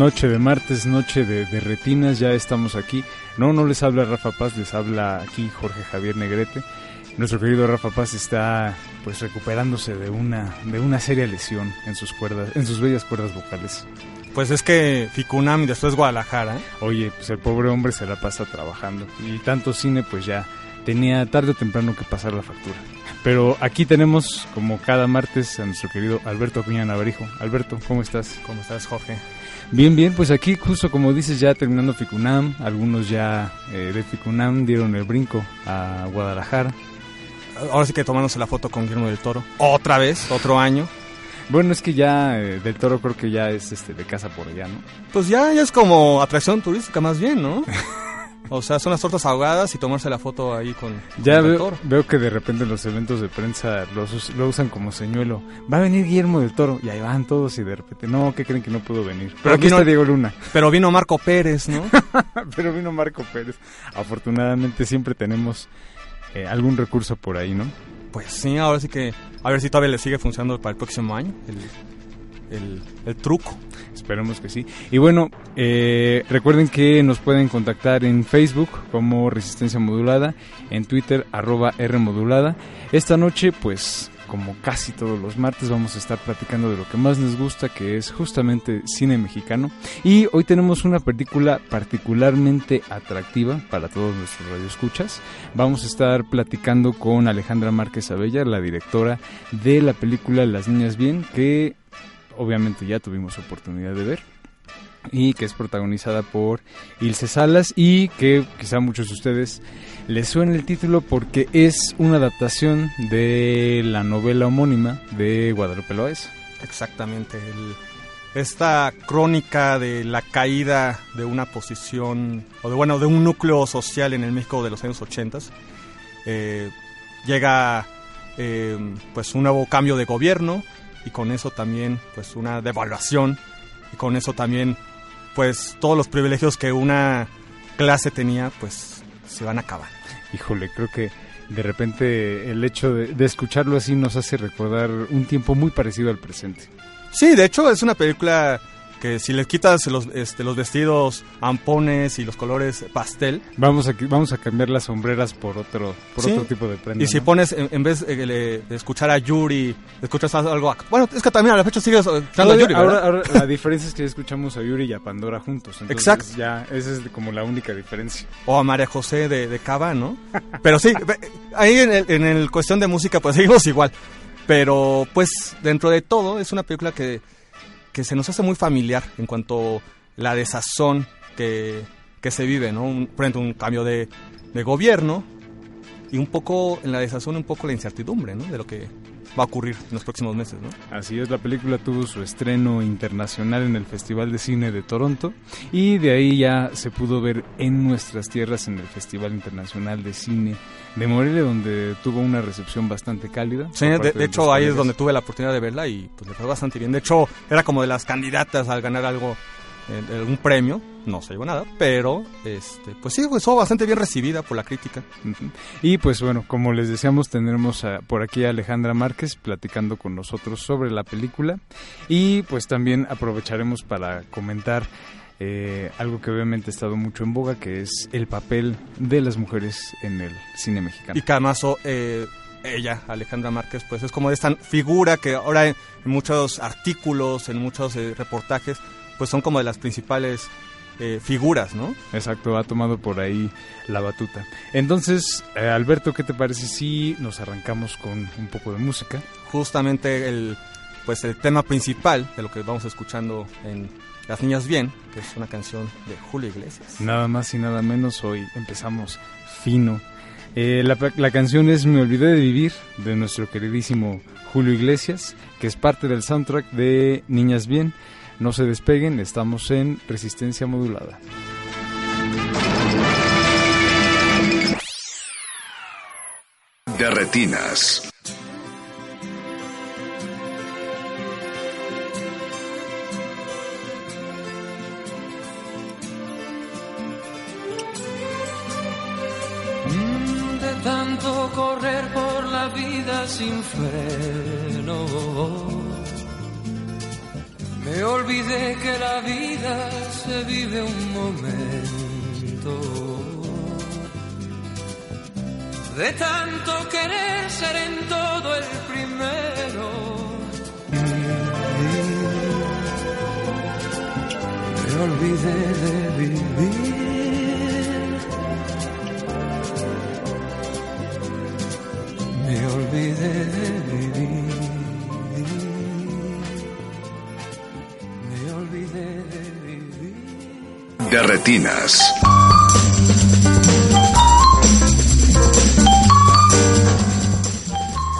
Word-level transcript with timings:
Noche 0.00 0.28
de 0.28 0.38
martes, 0.38 0.86
noche 0.86 1.26
de, 1.26 1.44
de, 1.44 1.60
retinas, 1.60 2.18
ya 2.18 2.32
estamos 2.32 2.74
aquí. 2.74 3.04
No, 3.36 3.52
no 3.52 3.66
les 3.66 3.82
habla 3.82 4.06
Rafa 4.06 4.30
Paz, 4.30 4.56
les 4.56 4.72
habla 4.72 5.20
aquí 5.20 5.50
Jorge 5.50 5.82
Javier 5.82 6.16
Negrete. 6.16 6.62
Nuestro 7.18 7.38
querido 7.38 7.66
Rafa 7.66 7.90
Paz 7.90 8.14
está 8.14 8.74
pues 9.04 9.20
recuperándose 9.20 9.94
de 9.94 10.08
una, 10.08 10.54
de 10.64 10.80
una 10.80 11.00
seria 11.00 11.26
lesión 11.26 11.70
en 11.84 11.96
sus 11.96 12.14
cuerdas, 12.14 12.56
en 12.56 12.64
sus 12.64 12.80
bellas 12.80 13.04
cuerdas 13.04 13.34
vocales. 13.34 13.86
Pues 14.34 14.50
es 14.50 14.62
que 14.62 15.10
Ficunam 15.12 15.64
y 15.64 15.66
después 15.66 15.94
Guadalajara. 15.94 16.56
Oye, 16.80 17.12
pues 17.14 17.28
el 17.28 17.38
pobre 17.38 17.68
hombre 17.68 17.92
se 17.92 18.06
la 18.06 18.18
pasa 18.18 18.46
trabajando. 18.46 19.06
Y 19.22 19.36
tanto 19.40 19.74
cine 19.74 20.02
pues 20.02 20.24
ya 20.24 20.46
tenía 20.86 21.26
tarde 21.26 21.50
o 21.50 21.54
temprano 21.54 21.94
que 21.94 22.04
pasar 22.04 22.32
la 22.32 22.40
factura. 22.40 22.76
Pero 23.22 23.58
aquí 23.60 23.84
tenemos, 23.84 24.48
como 24.54 24.78
cada 24.78 25.06
martes, 25.06 25.60
a 25.60 25.66
nuestro 25.66 25.90
querido 25.90 26.22
Alberto 26.24 26.60
Acuña 26.60 26.86
Navarijo. 26.86 27.28
Alberto, 27.38 27.78
¿cómo 27.86 28.00
estás? 28.00 28.40
¿Cómo 28.46 28.62
estás, 28.62 28.86
Jorge? 28.86 29.18
Bien, 29.72 29.94
bien, 29.94 30.12
pues 30.14 30.32
aquí 30.32 30.56
justo 30.56 30.90
como 30.90 31.12
dices 31.12 31.38
ya 31.38 31.54
terminando 31.54 31.94
Ficunam, 31.94 32.54
algunos 32.58 33.08
ya 33.08 33.52
eh, 33.72 33.92
de 33.94 34.02
Ficunam 34.02 34.66
dieron 34.66 34.96
el 34.96 35.04
brinco 35.04 35.44
a 35.64 36.06
Guadalajara. 36.12 36.74
Ahora 37.70 37.86
sí 37.86 37.92
que 37.92 38.02
tomándose 38.02 38.40
la 38.40 38.48
foto 38.48 38.68
con 38.68 38.84
Guillermo 38.84 39.06
del 39.06 39.18
Toro. 39.18 39.44
Otra 39.58 39.98
vez, 39.98 40.28
otro 40.32 40.58
año. 40.58 40.88
Bueno, 41.50 41.72
es 41.72 41.82
que 41.82 41.94
ya 41.94 42.40
eh, 42.40 42.58
del 42.58 42.74
Toro 42.74 43.00
creo 43.00 43.16
que 43.16 43.30
ya 43.30 43.50
es 43.50 43.70
este 43.70 43.94
de 43.94 44.04
casa 44.04 44.28
por 44.28 44.48
allá, 44.48 44.66
¿no? 44.66 44.82
Pues 45.12 45.28
ya, 45.28 45.52
ya 45.52 45.62
es 45.62 45.70
como 45.70 46.20
atracción 46.20 46.62
turística 46.62 47.00
más 47.00 47.20
bien, 47.20 47.40
¿no? 47.40 47.64
O 48.48 48.62
sea, 48.62 48.78
son 48.80 48.90
las 48.90 49.00
tortas 49.00 49.24
ahogadas 49.26 49.72
y 49.74 49.78
tomarse 49.78 50.10
la 50.10 50.18
foto 50.18 50.56
ahí 50.56 50.72
con. 50.72 50.94
Ya 51.22 51.36
con 51.36 51.44
el 51.44 51.50
veo, 51.52 51.58
Toro. 51.58 51.78
veo 51.84 52.06
que 52.06 52.18
de 52.18 52.30
repente 52.30 52.64
en 52.64 52.70
los 52.70 52.84
eventos 52.86 53.20
de 53.20 53.28
prensa 53.28 53.86
los, 53.94 54.34
lo 54.34 54.48
usan 54.48 54.68
como 54.68 54.90
señuelo. 54.90 55.40
Va 55.72 55.76
a 55.76 55.80
venir 55.80 56.04
Guillermo 56.04 56.40
del 56.40 56.52
Toro. 56.54 56.80
Y 56.82 56.88
ahí 56.88 57.00
van 57.00 57.26
todos 57.26 57.56
y 57.58 57.62
de 57.62 57.76
repente, 57.76 58.08
no, 58.08 58.34
¿qué 58.34 58.44
creen 58.44 58.62
que 58.62 58.70
no 58.70 58.80
puedo 58.80 59.04
venir? 59.04 59.28
Pero 59.28 59.40
Pero 59.42 59.54
aquí 59.54 59.64
vino- 59.64 59.76
está 59.76 59.84
Diego 59.86 60.04
Luna. 60.04 60.34
Pero 60.52 60.70
vino 60.70 60.90
Marco 60.90 61.18
Pérez, 61.18 61.68
¿no? 61.68 61.84
Pero 62.56 62.72
vino 62.72 62.90
Marco 62.90 63.22
Pérez. 63.32 63.56
Afortunadamente 63.94 64.84
siempre 64.86 65.14
tenemos 65.14 65.68
eh, 66.34 66.46
algún 66.46 66.76
recurso 66.76 67.14
por 67.16 67.36
ahí, 67.36 67.54
¿no? 67.54 67.66
Pues 68.10 68.26
sí, 68.32 68.56
ahora 68.58 68.80
sí 68.80 68.88
que. 68.88 69.14
A 69.44 69.50
ver 69.50 69.60
si 69.60 69.70
todavía 69.70 69.90
le 69.92 69.98
sigue 69.98 70.18
funcionando 70.18 70.60
para 70.60 70.72
el 70.72 70.76
próximo 70.76 71.14
año. 71.14 71.32
El, 71.46 71.56
el, 72.50 73.16
truco. 73.16 73.56
Esperemos 73.94 74.40
que 74.40 74.48
sí. 74.48 74.66
Y 74.90 74.98
bueno, 74.98 75.30
eh, 75.56 76.24
recuerden 76.28 76.68
que 76.68 77.02
nos 77.02 77.18
pueden 77.18 77.48
contactar 77.48 78.04
en 78.04 78.24
Facebook 78.24 78.68
como 78.90 79.30
Resistencia 79.30 79.78
Modulada, 79.80 80.34
en 80.70 80.84
Twitter 80.84 81.26
arroba 81.32 81.74
R 81.78 81.98
Modulada. 81.98 82.56
Esta 82.92 83.16
noche, 83.16 83.52
pues 83.52 84.10
como 84.30 84.54
casi 84.62 84.92
todos 84.92 85.18
los 85.18 85.36
martes, 85.36 85.70
vamos 85.70 85.96
a 85.96 85.98
estar 85.98 86.16
platicando 86.18 86.70
de 86.70 86.76
lo 86.76 86.88
que 86.88 86.96
más 86.96 87.18
nos 87.18 87.36
gusta, 87.36 87.68
que 87.68 87.96
es 87.96 88.12
justamente 88.12 88.82
cine 88.86 89.18
mexicano. 89.18 89.72
Y 90.04 90.28
hoy 90.32 90.44
tenemos 90.44 90.84
una 90.84 91.00
película 91.00 91.60
particularmente 91.68 92.82
atractiva 92.88 93.60
para 93.70 93.88
todos 93.88 94.14
nuestros 94.14 94.48
radioescuchas. 94.48 95.20
Vamos 95.54 95.82
a 95.82 95.88
estar 95.88 96.24
platicando 96.30 96.92
con 96.92 97.26
Alejandra 97.26 97.72
Márquez 97.72 98.12
Abella, 98.12 98.44
la 98.44 98.60
directora 98.60 99.18
de 99.50 99.82
la 99.82 99.94
película 99.94 100.46
Las 100.46 100.68
Niñas 100.68 100.96
Bien, 100.96 101.26
que 101.34 101.74
obviamente 102.40 102.86
ya 102.86 102.98
tuvimos 103.00 103.38
oportunidad 103.38 103.94
de 103.94 104.02
ver 104.02 104.20
y 105.12 105.34
que 105.34 105.44
es 105.44 105.52
protagonizada 105.52 106.22
por 106.22 106.60
Ilse 107.00 107.28
Salas 107.28 107.74
y 107.76 108.08
que 108.08 108.44
quizá 108.58 108.80
muchos 108.80 109.08
de 109.08 109.14
ustedes 109.14 109.62
les 110.08 110.28
suene 110.28 110.54
el 110.54 110.64
título 110.64 111.02
porque 111.02 111.48
es 111.52 111.94
una 111.98 112.16
adaptación 112.16 112.90
de 113.10 113.82
la 113.84 114.04
novela 114.04 114.46
homónima 114.46 115.00
de 115.12 115.52
Guadalupe 115.52 115.94
Loaiza. 115.94 116.30
Exactamente. 116.62 117.38
esta 118.34 118.92
crónica 119.06 119.78
de 119.78 120.04
la 120.04 120.22
caída 120.22 120.98
de 121.14 121.24
una 121.24 121.46
posición, 121.46 122.44
o 122.62 122.70
de 122.70 122.76
bueno, 122.76 122.98
de 122.98 123.06
un 123.06 123.24
núcleo 123.24 123.66
social 123.66 124.12
en 124.14 124.24
el 124.24 124.32
México 124.32 124.62
de 124.62 124.70
los 124.70 124.82
años 124.84 125.00
80. 125.02 125.38
eh, 126.26 126.70
llega 127.26 127.86
eh, 128.38 128.78
pues 129.12 129.34
un 129.34 129.42
nuevo 129.42 129.66
cambio 129.66 129.96
de 129.96 130.04
gobierno 130.04 130.62
y 131.04 131.10
con 131.10 131.32
eso 131.32 131.50
también 131.50 131.98
pues 132.14 132.36
una 132.36 132.60
devaluación 132.60 133.38
y 133.92 133.96
con 133.96 134.16
eso 134.16 134.32
también 134.32 134.76
pues 135.34 135.76
todos 135.80 135.96
los 135.96 136.08
privilegios 136.08 136.56
que 136.56 136.72
una 136.72 137.28
clase 137.76 138.10
tenía 138.10 138.50
pues 138.60 139.02
se 139.26 139.44
van 139.44 139.58
a 139.58 139.62
acabar. 139.62 139.88
Híjole, 140.32 140.70
creo 140.74 140.88
que 140.88 141.10
de 141.48 141.62
repente 141.62 142.50
el 142.50 142.62
hecho 142.64 142.94
de, 142.94 143.08
de 143.08 143.24
escucharlo 143.24 143.76
así 143.76 143.94
nos 143.94 144.16
hace 144.16 144.36
recordar 144.36 144.90
un 144.90 145.24
tiempo 145.24 145.54
muy 145.54 145.70
parecido 145.70 146.10
al 146.10 146.18
presente. 146.18 146.68
Sí, 147.12 147.34
de 147.34 147.44
hecho 147.44 147.70
es 147.70 147.82
una 147.82 147.94
película 147.94 148.60
que 149.00 149.18
si 149.18 149.32
le 149.32 149.44
quitas 149.46 149.86
los, 149.86 150.06
este, 150.14 150.44
los 150.44 150.54
vestidos 150.56 151.24
ampones 151.40 152.18
y 152.18 152.24
los 152.24 152.36
colores 152.36 152.84
pastel, 152.92 153.40
Vamos 153.56 153.88
a, 153.88 153.94
vamos 154.08 154.32
a 154.32 154.38
cambiar 154.38 154.68
las 154.68 154.84
sombreras 154.84 155.32
por 155.34 155.56
otro, 155.58 155.94
por 156.14 156.24
Sí. 156.24 156.32
otro 156.32 156.44
tipo 156.44 156.68
de 156.68 156.76
prenda. 156.76 157.02
y 157.02 157.06
si 157.06 157.18
¿no? 157.18 157.24
pones, 157.24 157.52
en, 157.52 157.68
en 157.72 157.82
vez 157.82 158.06
de, 158.06 158.62
escuchar 158.70 159.10
a 159.10 159.18
Yuri, 159.18 159.74
escuchas 160.02 160.34
algo... 160.34 160.70
ac- 160.72 160.84
Bueno, 160.90 161.08
es 161.14 161.22
que 161.22 161.30
también 161.30 161.54
a 161.54 161.56
la 161.56 161.64
fecha 161.64 161.80
sigues 161.80 162.06
escuchando 162.06 162.52
a 162.54 162.56
Yuri, 162.56 162.74
ahora, 162.74 162.98
ahora 163.04 163.22
la 163.34 163.46
diferencia 163.46 163.88
es 163.88 163.94
que 163.94 164.02
ya 164.02 164.08
escuchamos 164.08 164.56
a 164.56 164.62
Yuri 164.62 164.84
y 164.84 164.92
a 164.92 164.98
Pandora 165.00 165.40
juntos. 165.40 165.76
Entonces 165.80 165.96
Exacto. 165.96 166.26
Ya, 166.36 166.66
esa 166.70 166.92
es 166.92 167.00
como 167.12 167.32
la 167.32 167.42
única 167.42 167.74
diferencia. 167.74 168.26
O 168.46 168.58
a 168.58 168.62
María 168.64 168.86
José 168.86 169.28
de, 169.28 169.48
de 169.48 169.58
Cava, 169.58 169.94
¿no? 169.94 170.16
Pero 170.62 170.78
sí, 170.78 170.92
ahí 171.56 171.78
en 171.78 171.92
el, 171.92 172.04
en 172.08 172.24
el 172.24 172.50
cuestión 172.50 172.78
de 172.80 172.86
música 172.86 173.18
pues 173.20 173.36
seguimos 173.36 173.66
igual. 173.66 173.90
Pero 174.46 175.06
pues 175.14 175.56
dentro 175.62 175.90
de 175.90 176.02
todo 176.02 176.38
es 176.40 176.52
una 176.52 176.62
película 176.62 176.92
que, 176.92 177.20
se 178.04 178.16
nos 178.16 178.28
hace 178.28 178.42
muy 178.42 178.54
familiar 178.54 179.02
en 179.18 179.26
cuanto 179.26 179.82
la 180.16 180.34
desazón 180.34 181.06
que, 181.36 181.82
que 182.20 182.30
se 182.30 182.44
vive, 182.44 182.72
¿no? 182.72 182.84
Un, 182.84 183.06
por 183.06 183.24
ejemplo, 183.24 183.40
un 183.40 183.54
cambio 183.54 183.84
de, 183.84 184.08
de 184.52 184.62
gobierno 184.62 185.24
y 186.10 186.18
un 186.18 186.26
poco 186.26 186.78
en 186.82 186.92
la 186.92 187.00
desazón 187.00 187.36
un 187.36 187.44
poco 187.44 187.66
la 187.66 187.72
incertidumbre, 187.72 188.34
¿no? 188.34 188.44
De 188.44 188.58
lo 188.58 188.66
que 188.66 188.88
va 189.38 189.44
a 189.44 189.46
ocurrir 189.46 189.76
en 189.88 189.94
los 189.94 190.04
próximos 190.04 190.34
meses, 190.34 190.58
¿no? 190.60 190.68
Así 190.96 191.18
es, 191.18 191.30
la 191.30 191.38
película 191.38 191.78
tuvo 191.78 192.06
su 192.06 192.22
estreno 192.22 192.82
internacional 192.82 193.62
en 193.62 193.76
el 193.76 193.84
Festival 193.84 194.32
de 194.32 194.38
Cine 194.38 194.72
de 194.72 194.82
Toronto 194.82 195.32
y 195.72 195.98
de 195.98 196.12
ahí 196.12 196.38
ya 196.38 196.70
se 196.72 196.90
pudo 196.90 197.20
ver 197.20 197.44
en 197.58 197.86
nuestras 197.86 198.28
tierras 198.28 198.68
en 198.68 198.78
el 198.78 198.86
Festival 198.86 199.32
Internacional 199.32 200.02
de 200.02 200.12
Cine 200.12 200.56
de 200.96 201.06
Morelia, 201.06 201.42
donde 201.42 201.94
tuvo 202.02 202.20
una 202.20 202.40
recepción 202.40 202.88
bastante 202.88 203.28
cálida. 203.30 203.68
Sí, 203.72 203.86
de, 203.86 204.12
de 204.12 204.24
hecho 204.24 204.52
ahí 204.52 204.64
es 204.64 204.74
donde 204.74 204.94
tuve 204.94 205.12
la 205.12 205.20
oportunidad 205.20 205.52
de 205.52 205.60
verla 205.60 205.86
y 205.86 206.10
pues 206.16 206.28
le 206.28 206.34
fue 206.34 206.46
bastante 206.46 206.78
bien. 206.78 206.92
De 206.92 206.98
hecho 206.98 207.28
era 207.48 207.62
como 207.62 207.82
de 207.82 207.86
las 207.86 208.04
candidatas 208.04 208.68
al 208.68 208.82
ganar 208.82 209.04
algo, 209.04 209.36
algún 210.12 210.36
premio. 210.36 210.80
No 211.06 211.22
se 211.22 211.32
llevó 211.32 211.46
nada, 211.46 211.64
pero 211.78 212.22
este, 212.44 212.94
pues 213.00 213.14
sí, 213.14 213.22
fue 213.40 213.54
bastante 213.56 213.86
bien 213.86 213.98
recibida 213.98 214.42
por 214.42 214.56
la 214.56 214.64
crítica. 214.64 215.02
Y 215.82 215.96
pues 215.98 216.20
bueno, 216.20 216.44
como 216.46 216.72
les 216.74 216.88
decíamos, 216.90 217.30
tendremos 217.30 217.84
a- 217.84 218.00
por 218.00 218.22
aquí 218.22 218.44
a 218.44 218.50
Alejandra 218.50 218.92
Márquez 218.92 219.36
platicando 219.36 219.96
con 219.96 220.14
nosotros 220.14 220.60
sobre 220.60 220.90
la 220.90 221.02
película 221.02 221.58
y 222.08 222.42
pues 222.42 222.66
también 222.66 223.06
aprovecharemos 223.10 223.82
para 223.82 224.22
comentar 224.30 224.84
eh, 225.42 225.90
algo 225.96 226.20
que 226.20 226.30
obviamente 226.30 226.70
ha 226.70 226.74
estado 226.74 226.96
mucho 226.96 227.24
en 227.24 227.32
boga, 227.32 227.54
que 227.54 227.80
es 227.80 228.10
el 228.12 228.26
papel 228.26 228.76
de 228.98 229.22
las 229.22 229.38
mujeres 229.38 229.94
en 230.02 230.20
el 230.20 230.32
cine 230.54 230.82
mexicano. 230.82 231.18
Y 231.18 231.22
oh, 231.64 231.78
eh, 231.84 232.26
ella, 232.62 233.00
Alejandra 233.08 233.50
Márquez, 233.50 233.82
pues 233.88 234.02
es 234.02 234.12
como 234.12 234.30
esta 234.30 234.54
figura 234.56 235.16
que 235.16 235.34
ahora 235.34 235.66
en 235.66 235.74
muchos 236.04 236.58
artículos, 236.58 237.48
en 237.48 237.56
muchos 237.56 237.96
eh, 237.96 238.14
reportajes, 238.18 238.76
pues 239.20 239.28
son 239.28 239.42
como 239.42 239.58
de 239.58 239.64
las 239.64 239.76
principales 239.76 240.48
eh, 240.98 241.20
figuras, 241.22 241.74
¿no? 241.74 241.94
Exacto, 242.14 242.56
ha 242.56 242.64
tomado 242.64 242.96
por 242.96 243.20
ahí 243.20 243.50
la 243.86 244.00
batuta. 244.00 244.46
Entonces, 244.72 245.44
eh, 245.54 245.68
Alberto, 245.68 246.14
¿qué 246.14 246.24
te 246.24 246.32
parece 246.32 246.66
si 246.66 247.16
nos 247.18 247.38
arrancamos 247.38 247.98
con 247.98 248.12
un 248.38 248.46
poco 248.50 248.72
de 248.72 248.78
música? 248.78 249.20
Justamente 249.52 250.26
el, 250.26 250.56
pues 251.04 251.22
el 251.24 251.36
tema 251.36 251.62
principal 251.62 252.30
de 252.34 252.42
lo 252.42 252.50
que 252.50 252.62
vamos 252.62 252.86
escuchando 252.86 253.46
en 253.62 253.90
Las 254.26 254.40
Niñas 254.40 254.66
Bien, 254.66 254.90
que 255.12 255.20
es 255.20 255.36
una 255.36 255.48
canción 255.48 255.84
de 256.08 256.16
Julio 256.32 256.48
Iglesias. 256.48 256.98
Nada 256.98 257.28
más 257.28 257.52
y 257.52 257.58
nada 257.58 257.82
menos, 257.82 258.24
hoy 258.24 258.42
empezamos 258.54 259.18
fino. 259.62 260.00
Eh, 260.56 260.82
la, 260.82 260.96
la 261.18 261.30
canción 261.30 261.68
es 261.68 261.84
Me 261.84 262.00
Olvidé 262.00 262.28
de 262.28 262.40
Vivir, 262.40 262.72
de 262.96 263.16
nuestro 263.16 263.50
queridísimo 263.50 264.22
Julio 264.54 264.72
Iglesias, 264.72 265.36
que 265.60 265.66
es 265.66 265.76
parte 265.76 266.08
del 266.08 266.22
soundtrack 266.22 266.70
de 266.70 267.22
Niñas 267.28 267.66
Bien. 267.66 267.92
No 268.40 268.52
se 268.54 268.64
despeguen, 268.64 269.20
estamos 269.20 269.70
en 269.70 270.00
Resistencia 270.08 270.66
Modulada. 270.66 271.18
De 276.98 277.10
retinas. 277.10 278.10
De 290.60 290.74
tanto 290.82 291.50
correr 291.54 292.04
por 292.14 292.44
la 292.44 292.68
vida 292.68 293.26
sin 293.26 293.62
freno. 293.62 295.00
Me 297.90 298.04
olvidé 298.04 298.76
que 298.82 298.98
la 298.98 299.20
vida 299.20 299.90
se 300.22 300.44
vive 300.44 300.80
un 300.80 301.12
momento. 301.12 302.72
De 305.96 306.12
tanto 306.12 306.88
querer 306.88 307.50
ser 307.50 307.76
en 307.76 308.08
todo 308.08 308.54
el 308.54 308.64
primero. 308.92 309.86
Me 314.86 314.92
olvidé 315.06 315.60
de 315.82 315.94
vivir. 316.18 316.40
Me 322.46 322.66
olvidé 322.66 323.44
de 323.56 323.79
retinas. 331.26 332.00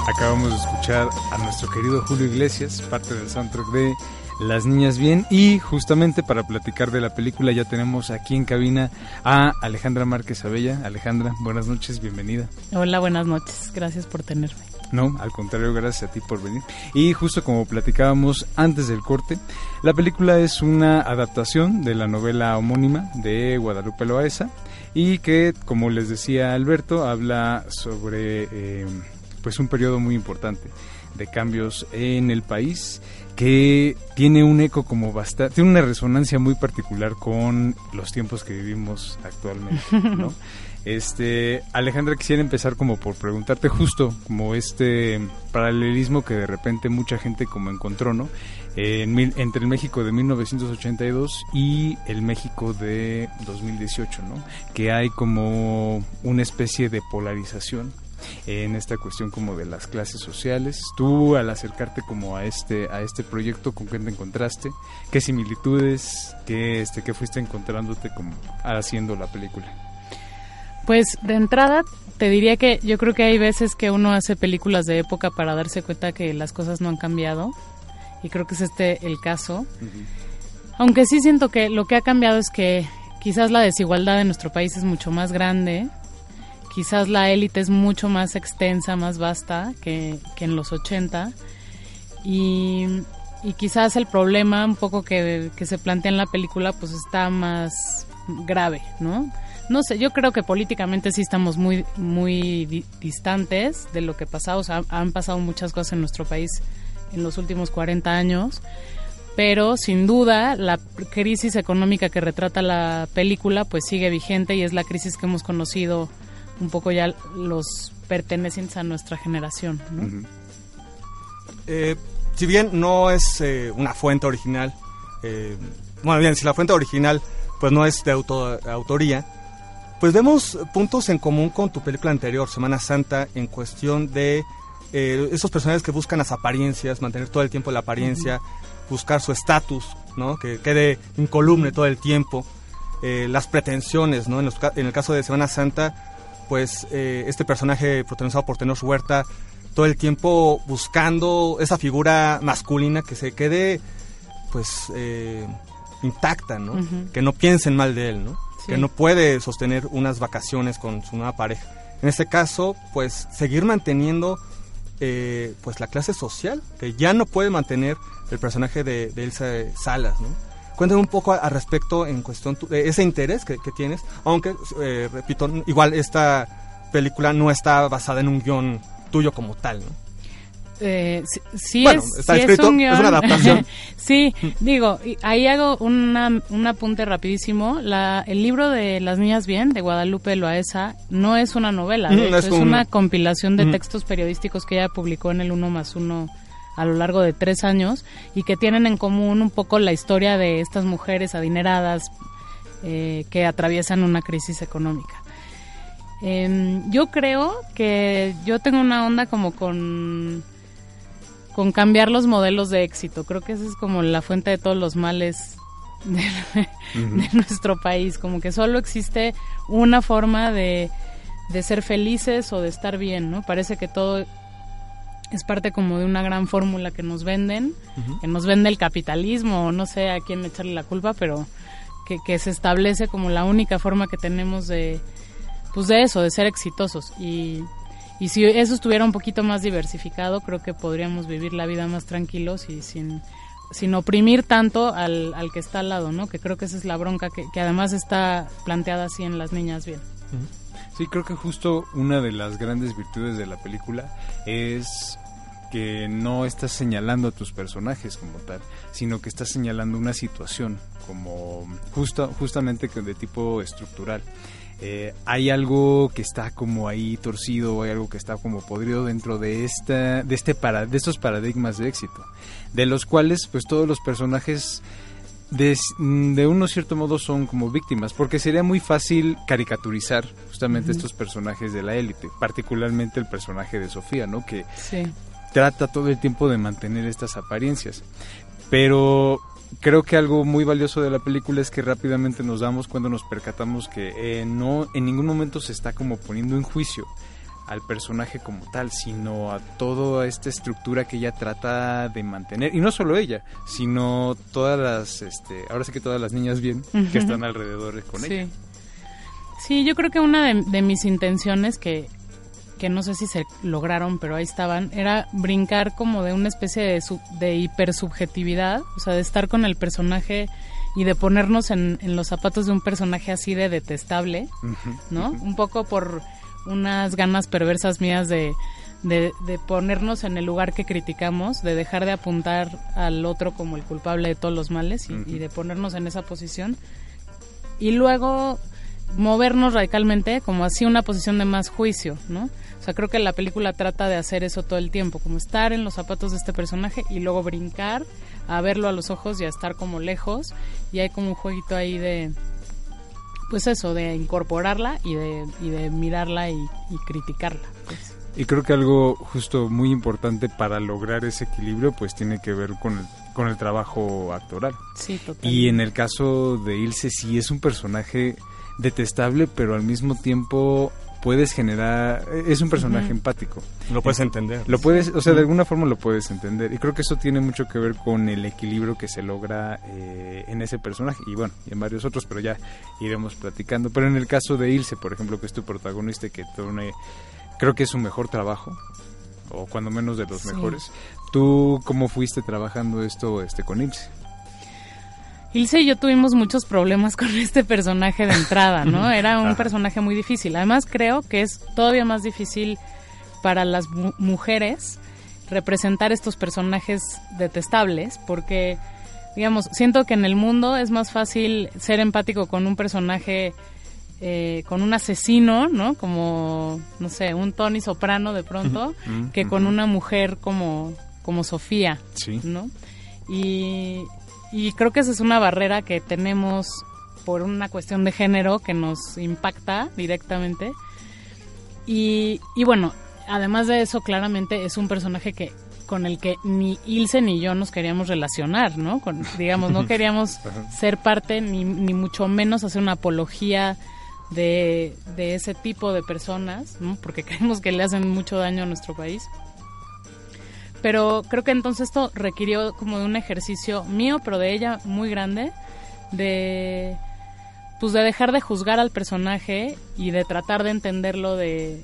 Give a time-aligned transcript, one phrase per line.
[0.08, 3.94] Acabamos de escuchar a nuestro querido Julio Iglesias, parte del soundtrack de
[4.40, 5.26] Las Niñas Bien.
[5.30, 8.90] Y justamente para platicar de la película ya tenemos aquí en cabina
[9.24, 10.80] a Alejandra Márquez Abella.
[10.84, 12.48] Alejandra, buenas noches, bienvenida.
[12.72, 13.72] Hola, buenas noches.
[13.74, 14.69] Gracias por tenerme.
[14.92, 16.62] No, al contrario, gracias a ti por venir.
[16.94, 19.38] Y justo como platicábamos antes del corte,
[19.82, 24.50] la película es una adaptación de la novela homónima de Guadalupe Loaesa
[24.94, 28.86] y que, como les decía Alberto, habla sobre eh,
[29.42, 30.68] pues un periodo muy importante
[31.14, 33.00] de cambios en el país
[33.36, 38.52] que tiene un eco como bastante, tiene una resonancia muy particular con los tiempos que
[38.52, 40.32] vivimos actualmente, ¿no?
[40.84, 45.20] Este, Alejandra, quisiera empezar como por preguntarte justo como este
[45.52, 48.28] paralelismo que de repente mucha gente como encontró, ¿no?
[48.76, 54.42] En mil- entre el México de 1982 y el México de 2018, ¿no?
[54.72, 57.92] Que hay como una especie de polarización
[58.46, 60.80] en esta cuestión como de las clases sociales.
[60.96, 64.70] Tú al acercarte como a este a este proyecto con qué te encontraste,
[65.10, 68.32] qué similitudes, qué este qué fuiste encontrándote como
[68.64, 69.89] haciendo la película.
[70.90, 71.84] Pues de entrada
[72.18, 75.54] te diría que yo creo que hay veces que uno hace películas de época para
[75.54, 77.52] darse cuenta que las cosas no han cambiado
[78.24, 79.66] y creo que es este el caso.
[80.78, 82.88] Aunque sí siento que lo que ha cambiado es que
[83.22, 85.86] quizás la desigualdad en nuestro país es mucho más grande,
[86.74, 91.30] quizás la élite es mucho más extensa, más vasta que, que en los 80
[92.24, 92.86] y,
[93.44, 97.30] y quizás el problema un poco que, que se plantea en la película pues está
[97.30, 98.08] más
[98.44, 99.30] grave, ¿no?
[99.70, 104.26] No sé, yo creo que políticamente sí estamos muy, muy di- distantes de lo que
[104.26, 104.56] pasa.
[104.58, 106.50] O sea, han pasado muchas cosas en nuestro país
[107.12, 108.60] en los últimos 40 años.
[109.36, 110.78] Pero sin duda, la
[111.12, 115.42] crisis económica que retrata la película pues sigue vigente y es la crisis que hemos
[115.44, 116.08] conocido
[116.60, 119.80] un poco ya los pertenecientes a nuestra generación.
[119.92, 120.26] ¿no?
[121.68, 121.94] Eh,
[122.34, 124.74] si bien no es eh, una fuente original,
[125.22, 125.56] eh,
[126.02, 127.22] bueno, bien, si la fuente original
[127.60, 129.24] pues no es de auto- autoría,
[130.00, 134.42] pues vemos puntos en común con tu película anterior, Semana Santa, en cuestión de
[134.94, 138.40] eh, esos personajes que buscan las apariencias, mantener todo el tiempo la apariencia,
[138.88, 139.84] buscar su estatus,
[140.16, 140.38] ¿no?
[140.38, 142.46] Que quede incoluble todo el tiempo,
[143.02, 144.40] eh, las pretensiones, ¿no?
[144.40, 145.94] En, los en el caso de Semana Santa,
[146.48, 149.24] pues eh, este personaje protagonizado por Tenoch Huerta,
[149.74, 153.80] todo el tiempo buscando esa figura masculina que se quede,
[154.50, 155.46] pues, eh,
[156.02, 156.74] intacta, ¿no?
[157.12, 158.49] Que no piensen mal de él, ¿no?
[158.60, 158.72] Sí.
[158.72, 161.66] Que no puede sostener unas vacaciones con su nueva pareja.
[162.02, 164.38] En este caso, pues, seguir manteniendo,
[165.00, 167.96] eh, pues, la clase social, que ya no puede mantener
[168.30, 170.28] el personaje de, de Elsa Salas, ¿no?
[170.76, 175.10] Cuéntame un poco al respecto en cuestión de ese interés que, que tienes, aunque, eh,
[175.12, 180.09] repito, igual esta película no está basada en un guion tuyo como tal, ¿no?
[180.80, 183.66] Eh, sí, sí Bueno, es, está sí escrito, un es una adaptación.
[183.96, 187.80] sí, digo, ahí hago una, un apunte rapidísimo.
[187.82, 192.36] La, el libro de Las Niñas Bien, de Guadalupe Loaesa, no es una novela, hecho,
[192.36, 193.72] es es, un- una compilación de Ujú.
[193.72, 196.28] textos periodísticos que ella publicó en el Uno más Uno
[196.76, 200.38] a lo largo de tres años y que tienen en común un poco la historia
[200.38, 202.04] de estas mujeres adineradas
[202.84, 205.14] eh, que atraviesan una crisis económica.
[206.22, 210.42] Em, yo creo que yo tengo una onda como con
[211.60, 213.24] con cambiar los modelos de éxito.
[213.24, 215.58] Creo que esa es como la fuente de todos los males
[216.04, 216.22] de,
[216.94, 219.34] de nuestro país, como que solo existe
[219.68, 220.90] una forma de,
[221.50, 223.42] de ser felices o de estar bien, ¿no?
[223.42, 224.24] Parece que todo
[225.30, 227.74] es parte como de una gran fórmula que nos venden,
[228.22, 231.46] que nos vende el capitalismo, o no sé a quién echarle la culpa, pero
[232.06, 234.98] que, que se establece como la única forma que tenemos de,
[235.74, 237.12] pues de eso, de ser exitosos.
[237.20, 237.62] Y,
[238.20, 242.04] y si eso estuviera un poquito más diversificado, creo que podríamos vivir la vida más
[242.04, 243.22] tranquilos y sin,
[243.72, 246.28] sin oprimir tanto al, al que está al lado, ¿no?
[246.28, 249.52] Que creo que esa es la bronca que, que además está planteada así en las
[249.52, 250.00] niñas bien.
[250.96, 255.18] Sí, creo que justo una de las grandes virtudes de la película es
[255.70, 258.60] que no estás señalando a tus personajes como tal,
[258.92, 264.22] sino que estás señalando una situación como justo, justamente de tipo estructural.
[264.82, 269.36] Eh, hay algo que está como ahí torcido, hay algo que está como podrido dentro
[269.38, 272.24] de esta, de este para, de estos paradigmas de éxito,
[272.72, 274.82] de los cuales pues todos los personajes
[275.50, 281.12] de, de uno cierto modo son como víctimas, porque sería muy fácil caricaturizar justamente estos
[281.12, 284.46] personajes de la élite, particularmente el personaje de Sofía, ¿no?
[284.46, 285.02] Que Sí.
[285.52, 288.02] trata todo el tiempo de mantener estas apariencias.
[288.70, 289.40] Pero
[289.78, 293.22] creo que algo muy valioso de la película es que rápidamente nos damos cuando nos
[293.22, 297.06] percatamos que eh, no en ningún momento se está como poniendo en juicio
[297.66, 302.74] al personaje como tal, sino a toda esta estructura que ella trata de mantener.
[302.74, 306.82] Y no solo ella, sino todas las, este, ahora sí que todas las niñas bien
[307.12, 308.46] que están alrededor con ella.
[308.46, 308.50] Sí.
[309.60, 312.08] Sí, yo creo que una de, de mis intenciones que,
[312.80, 316.82] que no sé si se lograron, pero ahí estaban, era brincar como de una especie
[316.82, 320.48] de, sub- de hipersubjetividad, o sea, de estar con el personaje
[320.96, 324.48] y de ponernos en, en los zapatos de un personaje así de detestable,
[325.10, 325.30] ¿no?
[325.30, 326.22] Un poco por
[326.66, 328.52] unas ganas perversas mías de,
[329.02, 333.76] de, de ponernos en el lugar que criticamos, de dejar de apuntar al otro como
[333.76, 336.76] el culpable de todos los males y de ponernos en esa posición.
[337.78, 338.58] Y luego
[339.16, 342.50] movernos radicalmente como así una posición de más juicio, ¿no?
[342.80, 345.72] O sea, creo que la película trata de hacer eso todo el tiempo, como estar
[345.72, 348.06] en los zapatos de este personaje y luego brincar
[348.48, 350.54] a verlo a los ojos y a estar como lejos
[350.90, 352.32] y hay como un jueguito ahí de
[353.50, 357.60] pues eso, de incorporarla y de, y de mirarla y, y criticarla.
[357.84, 358.14] pues.
[358.36, 362.74] Y creo que algo justo muy importante para lograr ese equilibrio pues tiene que ver
[362.80, 364.74] con el, con el trabajo actoral.
[364.94, 365.50] Sí, total.
[365.50, 368.36] Y en el caso de Ilse sí es un personaje
[368.78, 370.92] detestable, pero al mismo tiempo
[371.22, 373.62] puedes generar es un personaje empático.
[373.92, 374.62] Lo puedes entender.
[374.66, 376.72] Lo puedes, o sea, de alguna forma lo puedes entender.
[376.72, 380.44] Y creo que eso tiene mucho que ver con el equilibrio que se logra eh,
[380.48, 381.22] en ese personaje.
[381.26, 382.56] Y bueno, y en varios otros, pero ya
[383.00, 383.90] iremos platicando.
[383.90, 386.92] Pero en el caso de Ilse, por ejemplo, que es tu protagonista, y que tiene,
[387.58, 388.76] creo que es su mejor trabajo,
[389.50, 390.48] o cuando menos de los Sí.
[390.48, 390.90] mejores.
[391.32, 394.08] ¿Tú cómo fuiste trabajando esto este con Ilse?
[395.52, 399.10] Ilse y yo tuvimos muchos problemas con este personaje de entrada, ¿no?
[399.10, 400.54] Era un personaje muy difícil.
[400.56, 402.78] Además, creo que es todavía más difícil
[403.42, 404.98] para las mu- mujeres
[405.50, 407.02] representar estos personajes
[407.38, 408.78] detestables, porque,
[409.34, 413.52] digamos, siento que en el mundo es más fácil ser empático con un personaje,
[414.20, 415.94] eh, con un asesino, ¿no?
[415.94, 418.94] Como, no sé, un Tony Soprano de pronto,
[419.32, 420.92] que con una mujer como,
[421.22, 421.98] como Sofía.
[422.14, 422.40] Sí.
[422.44, 422.70] ¿no?
[423.28, 424.04] Y,
[424.52, 426.84] y creo que esa es una barrera que tenemos
[427.24, 430.72] por una cuestión de género que nos impacta directamente.
[431.86, 432.92] Y, y bueno,
[433.28, 435.52] además de eso, claramente es un personaje que
[435.86, 439.00] con el que ni Ilse ni yo nos queríamos relacionar, ¿no?
[439.00, 440.38] Con, digamos, no queríamos
[440.70, 443.76] ser parte ni, ni mucho menos hacer una apología
[444.30, 446.96] de, de ese tipo de personas, ¿no?
[447.02, 449.24] Porque creemos que le hacen mucho daño a nuestro país.
[450.82, 455.10] Pero creo que entonces esto requirió como de un ejercicio mío, pero de ella muy
[455.10, 455.52] grande,
[456.12, 456.96] de
[457.80, 461.82] pues de dejar de juzgar al personaje y de tratar de entenderlo de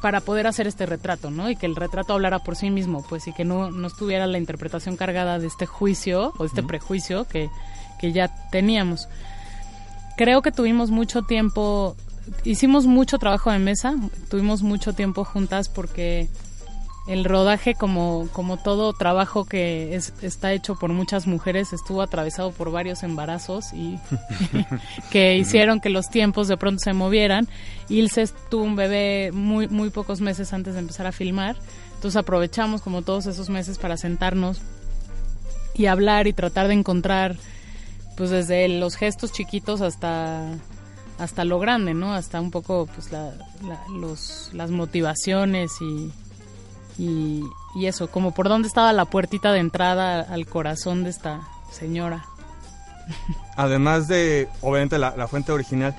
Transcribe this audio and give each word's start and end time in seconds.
para 0.00 0.20
poder 0.20 0.48
hacer 0.48 0.66
este 0.66 0.84
retrato, 0.84 1.30
¿no? 1.30 1.48
Y 1.48 1.56
que 1.56 1.66
el 1.66 1.76
retrato 1.76 2.12
hablara 2.12 2.40
por 2.40 2.56
sí 2.56 2.70
mismo, 2.70 3.04
pues, 3.08 3.28
y 3.28 3.32
que 3.32 3.44
no, 3.44 3.70
no 3.70 3.86
estuviera 3.86 4.26
la 4.26 4.36
interpretación 4.36 4.96
cargada 4.96 5.38
de 5.38 5.46
este 5.46 5.64
juicio 5.64 6.32
o 6.36 6.42
de 6.42 6.48
este 6.48 6.62
prejuicio 6.64 7.24
que, 7.24 7.48
que 8.00 8.12
ya 8.12 8.28
teníamos. 8.50 9.08
Creo 10.16 10.42
que 10.42 10.50
tuvimos 10.50 10.90
mucho 10.90 11.22
tiempo, 11.22 11.96
hicimos 12.42 12.86
mucho 12.86 13.18
trabajo 13.18 13.52
de 13.52 13.60
mesa, 13.60 13.94
tuvimos 14.28 14.62
mucho 14.62 14.92
tiempo 14.92 15.24
juntas 15.24 15.68
porque 15.68 16.28
el 17.06 17.24
rodaje, 17.24 17.74
como, 17.74 18.28
como 18.32 18.56
todo 18.58 18.92
trabajo 18.92 19.44
que 19.44 19.94
es, 19.96 20.12
está 20.22 20.52
hecho 20.52 20.76
por 20.76 20.92
muchas 20.92 21.26
mujeres, 21.26 21.72
estuvo 21.72 22.00
atravesado 22.00 22.52
por 22.52 22.70
varios 22.70 23.02
embarazos 23.02 23.72
y 23.72 23.98
que 25.10 25.36
hicieron 25.36 25.80
que 25.80 25.88
los 25.90 26.08
tiempos 26.08 26.48
de 26.48 26.56
pronto 26.56 26.80
se 26.82 26.92
movieran. 26.92 27.48
Ilse 27.88 28.28
tuvo 28.50 28.62
un 28.64 28.76
bebé 28.76 29.30
muy, 29.32 29.68
muy 29.68 29.90
pocos 29.90 30.20
meses 30.20 30.52
antes 30.52 30.74
de 30.74 30.80
empezar 30.80 31.06
a 31.06 31.12
filmar, 31.12 31.56
entonces 31.94 32.16
aprovechamos 32.16 32.82
como 32.82 33.02
todos 33.02 33.26
esos 33.26 33.48
meses 33.50 33.78
para 33.78 33.96
sentarnos 33.96 34.60
y 35.74 35.86
hablar 35.86 36.26
y 36.26 36.32
tratar 36.32 36.68
de 36.68 36.74
encontrar, 36.74 37.36
pues 38.16 38.30
desde 38.30 38.68
los 38.68 38.96
gestos 38.96 39.32
chiquitos 39.32 39.80
hasta 39.80 40.48
hasta 41.18 41.44
lo 41.44 41.58
grande, 41.60 41.94
¿no? 41.94 42.14
Hasta 42.14 42.40
un 42.40 42.50
poco, 42.50 42.88
pues, 42.94 43.12
la, 43.12 43.32
la- 43.66 43.84
los, 43.96 44.50
las 44.52 44.70
motivaciones 44.70 45.70
y, 45.80 46.10
y, 46.98 47.42
y 47.74 47.86
eso, 47.86 48.08
como 48.10 48.32
por 48.32 48.48
dónde 48.48 48.68
estaba 48.68 48.92
la 48.92 49.04
puertita 49.04 49.52
de 49.52 49.60
entrada 49.60 50.20
al 50.20 50.46
corazón 50.46 51.04
de 51.04 51.10
esta 51.10 51.40
señora. 51.70 52.24
Además 53.56 54.08
de, 54.08 54.48
obviamente, 54.60 54.98
la, 54.98 55.14
la 55.16 55.28
fuente 55.28 55.52
original, 55.52 55.94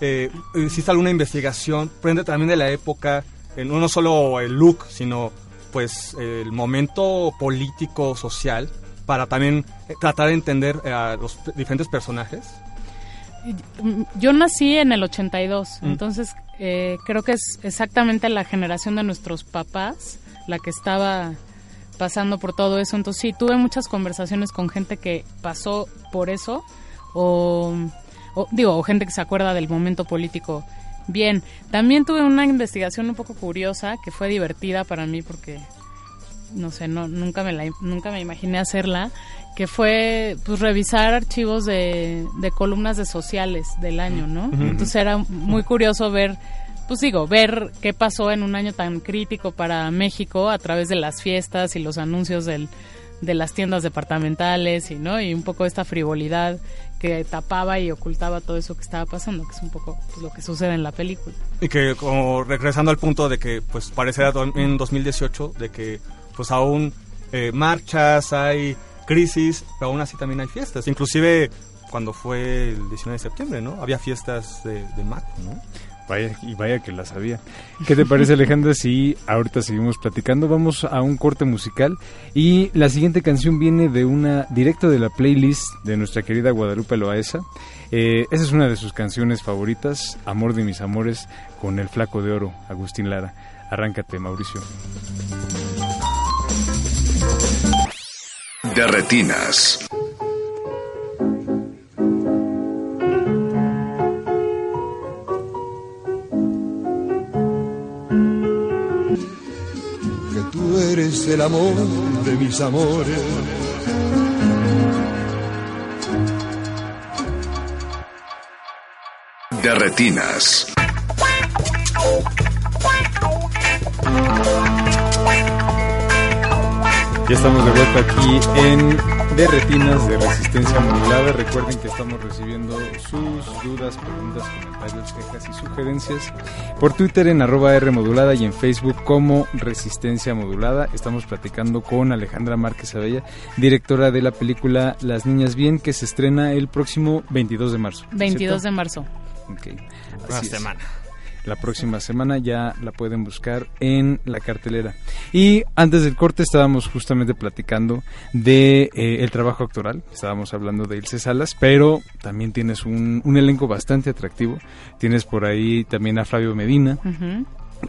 eh, 0.00 0.30
hiciste 0.54 0.90
alguna 0.90 1.10
investigación, 1.10 1.90
prende 2.00 2.24
también 2.24 2.48
de 2.48 2.56
la 2.56 2.70
época, 2.70 3.24
eh, 3.56 3.64
no 3.64 3.88
solo 3.88 4.40
el 4.40 4.52
look, 4.52 4.84
sino 4.88 5.32
pues 5.72 6.14
el 6.18 6.52
momento 6.52 7.32
político, 7.38 8.16
social, 8.16 8.70
para 9.06 9.26
también 9.26 9.64
eh, 9.88 9.94
tratar 10.00 10.28
de 10.28 10.34
entender 10.34 10.80
eh, 10.84 10.92
a 10.92 11.16
los 11.16 11.38
diferentes 11.54 11.88
personajes. 11.88 12.44
Yo 14.16 14.32
nací 14.32 14.76
en 14.76 14.92
el 14.92 15.02
82, 15.04 15.68
Mm. 15.80 15.86
entonces 15.86 16.34
eh, 16.58 16.96
creo 17.06 17.22
que 17.22 17.32
es 17.32 17.60
exactamente 17.62 18.28
la 18.28 18.44
generación 18.44 18.96
de 18.96 19.04
nuestros 19.04 19.44
papás 19.44 20.18
la 20.46 20.58
que 20.58 20.70
estaba 20.70 21.32
pasando 21.98 22.38
por 22.38 22.54
todo 22.54 22.78
eso. 22.78 22.96
Entonces 22.96 23.20
sí, 23.20 23.32
tuve 23.32 23.56
muchas 23.56 23.88
conversaciones 23.88 24.52
con 24.52 24.68
gente 24.68 24.96
que 24.96 25.24
pasó 25.42 25.88
por 26.12 26.30
eso 26.30 26.64
o, 27.14 27.74
o, 28.34 28.48
digo, 28.50 28.76
o 28.76 28.82
gente 28.82 29.06
que 29.06 29.12
se 29.12 29.20
acuerda 29.20 29.54
del 29.54 29.68
momento 29.68 30.04
político 30.04 30.64
bien. 31.08 31.42
También 31.70 32.04
tuve 32.04 32.22
una 32.22 32.44
investigación 32.44 33.08
un 33.08 33.14
poco 33.14 33.34
curiosa 33.34 33.96
que 34.04 34.10
fue 34.10 34.28
divertida 34.28 34.84
para 34.84 35.06
mí 35.06 35.22
porque 35.22 35.60
no 36.54 36.70
sé, 36.70 36.88
no 36.88 37.08
nunca 37.08 37.42
me 37.42 37.52
la 37.52 37.64
nunca 37.80 38.10
me 38.10 38.20
imaginé 38.20 38.58
hacerla, 38.58 39.10
que 39.56 39.66
fue 39.66 40.36
pues 40.44 40.60
revisar 40.60 41.12
archivos 41.14 41.64
de, 41.64 42.26
de 42.40 42.50
columnas 42.50 42.96
de 42.96 43.04
sociales 43.04 43.66
del 43.80 44.00
año, 44.00 44.26
¿no? 44.26 44.44
Entonces 44.52 44.94
era 44.94 45.18
muy 45.18 45.62
curioso 45.64 46.10
ver 46.10 46.36
pues 46.88 47.00
digo, 47.00 47.26
ver 47.26 47.72
qué 47.80 47.92
pasó 47.92 48.30
en 48.30 48.42
un 48.42 48.54
año 48.54 48.72
tan 48.72 49.00
crítico 49.00 49.50
para 49.52 49.90
México 49.90 50.50
a 50.50 50.58
través 50.58 50.88
de 50.88 50.96
las 50.96 51.22
fiestas 51.22 51.76
y 51.76 51.80
los 51.80 51.98
anuncios 51.98 52.44
del, 52.44 52.68
de 53.20 53.34
las 53.34 53.52
tiendas 53.52 53.82
departamentales 53.82 54.90
y 54.90 54.96
no 54.96 55.20
y 55.20 55.34
un 55.34 55.42
poco 55.42 55.64
esta 55.66 55.84
frivolidad 55.84 56.58
que 57.00 57.24
tapaba 57.24 57.78
y 57.78 57.90
ocultaba 57.90 58.40
todo 58.40 58.56
eso 58.56 58.74
que 58.74 58.80
estaba 58.82 59.04
pasando, 59.04 59.46
que 59.46 59.54
es 59.54 59.62
un 59.62 59.70
poco 59.70 59.98
pues, 60.08 60.18
lo 60.22 60.30
que 60.32 60.40
sucede 60.42 60.72
en 60.74 60.82
la 60.82 60.92
película. 60.92 61.34
Y 61.60 61.68
que 61.68 61.94
como 61.94 62.42
regresando 62.44 62.90
al 62.90 62.96
punto 62.98 63.28
de 63.28 63.38
que 63.38 63.60
pues 63.62 63.90
parecerá 63.90 64.32
do- 64.32 64.50
en 64.56 64.76
2018 64.78 65.52
de 65.58 65.68
que 65.70 66.00
pues 66.34 66.50
aún 66.50 66.92
eh, 67.32 67.50
marchas, 67.52 68.32
hay 68.32 68.76
crisis, 69.06 69.64
pero 69.78 69.90
aún 69.90 70.00
así 70.00 70.16
también 70.16 70.40
hay 70.40 70.46
fiestas. 70.46 70.86
Inclusive 70.88 71.50
cuando 71.90 72.12
fue 72.12 72.70
el 72.70 72.88
19 72.88 73.12
de 73.12 73.18
septiembre, 73.18 73.60
¿no? 73.60 73.80
Había 73.82 73.98
fiestas 73.98 74.62
de, 74.64 74.84
de 74.96 75.04
Mac, 75.04 75.24
¿no? 75.38 75.60
Vaya, 76.08 76.36
y 76.42 76.54
vaya 76.54 76.78
que 76.80 76.92
la 76.92 77.04
sabía. 77.04 77.40
¿Qué 77.86 77.96
te 77.96 78.06
parece, 78.06 78.34
Alejandra? 78.34 78.74
Si 78.74 79.16
ahorita 79.26 79.60
seguimos 79.60 79.98
platicando, 79.98 80.46
vamos 80.48 80.84
a 80.84 81.02
un 81.02 81.16
corte 81.16 81.44
musical. 81.44 81.96
Y 82.34 82.70
la 82.74 82.88
siguiente 82.88 83.22
canción 83.22 83.58
viene 83.58 83.88
de 83.88 84.04
una 84.04 84.46
directo 84.50 84.88
de 84.88 84.98
la 84.98 85.10
playlist 85.10 85.64
de 85.84 85.96
nuestra 85.96 86.22
querida 86.22 86.50
Guadalupe 86.52 86.96
Loaesa. 86.96 87.40
Eh, 87.90 88.26
esa 88.30 88.44
es 88.44 88.52
una 88.52 88.68
de 88.68 88.76
sus 88.76 88.92
canciones 88.92 89.42
favoritas, 89.42 90.18
Amor 90.24 90.54
de 90.54 90.64
mis 90.64 90.80
amores, 90.80 91.28
con 91.60 91.78
el 91.78 91.88
flaco 91.88 92.22
de 92.22 92.32
oro, 92.32 92.52
Agustín 92.68 93.10
Lara. 93.10 93.34
Arráncate, 93.70 94.18
Mauricio. 94.18 94.60
De 98.74 98.86
retinas. 98.86 99.88
Tú 110.76 110.82
eres 110.82 111.26
el 111.28 111.40
amor 111.40 111.74
de 112.24 112.32
mis 112.32 112.60
amores. 112.60 113.20
De 119.62 119.74
retinas. 119.74 120.66
Ya 127.28 127.34
estamos 127.34 127.64
de 127.64 127.70
vuelta 127.70 128.00
aquí 128.00 128.40
en 128.56 129.15
De 129.36 129.46
Retinas 129.46 130.08
de 130.08 130.16
Resistencia 130.16 130.80
Modulada. 130.80 131.32
Recuerden 131.32 131.78
que 131.78 131.88
estamos 131.88 132.22
recibiendo 132.22 132.78
sus 133.10 133.62
dudas, 133.62 133.98
preguntas, 133.98 134.44
comentarios, 134.48 135.12
quejas 135.12 135.48
y 135.50 135.52
sugerencias 135.52 136.32
por 136.80 136.94
Twitter 136.94 137.26
en 137.26 137.42
arroba 137.42 137.74
R 137.74 137.90
Modulada 137.90 138.32
y 138.34 138.46
en 138.46 138.54
Facebook 138.54 139.04
como 139.04 139.46
Resistencia 139.52 140.34
Modulada. 140.34 140.88
Estamos 140.94 141.26
platicando 141.26 141.82
con 141.82 142.12
Alejandra 142.12 142.56
Márquez 142.56 142.94
Abella, 142.94 143.24
directora 143.58 144.10
de 144.10 144.22
la 144.22 144.30
película 144.30 144.96
Las 145.02 145.26
Niñas 145.26 145.54
Bien, 145.54 145.80
que 145.80 145.92
se 145.92 146.06
estrena 146.06 146.52
el 146.52 146.68
próximo 146.68 147.22
22 147.28 147.72
de 147.72 147.78
marzo. 147.78 148.06
22 148.12 148.62
de 148.62 148.70
marzo. 148.70 149.04
Ok, 149.50 149.66
Una 150.28 150.38
es. 150.40 151.05
La 151.46 151.56
próxima 151.56 152.00
semana 152.00 152.38
ya 152.38 152.74
la 152.82 152.90
pueden 152.92 153.22
buscar 153.24 153.68
en 153.80 154.20
la 154.24 154.40
cartelera. 154.40 154.94
Y 155.32 155.62
antes 155.76 156.02
del 156.02 156.16
corte 156.16 156.42
estábamos 156.42 156.88
justamente 156.88 157.34
platicando 157.34 158.02
de 158.32 158.90
eh, 158.94 159.18
el 159.20 159.30
trabajo 159.30 159.64
actoral. 159.64 160.02
Estábamos 160.12 160.52
hablando 160.54 160.84
de 160.86 160.96
Ilse 160.96 161.18
Salas, 161.20 161.56
pero 161.58 162.00
también 162.20 162.52
tienes 162.52 162.84
un, 162.84 163.22
un 163.24 163.36
elenco 163.36 163.68
bastante 163.68 164.10
atractivo. 164.10 164.58
Tienes 164.98 165.24
por 165.24 165.44
ahí 165.44 165.84
también 165.84 166.18
a 166.18 166.24
Flavio 166.24 166.54
Medina, 166.54 166.98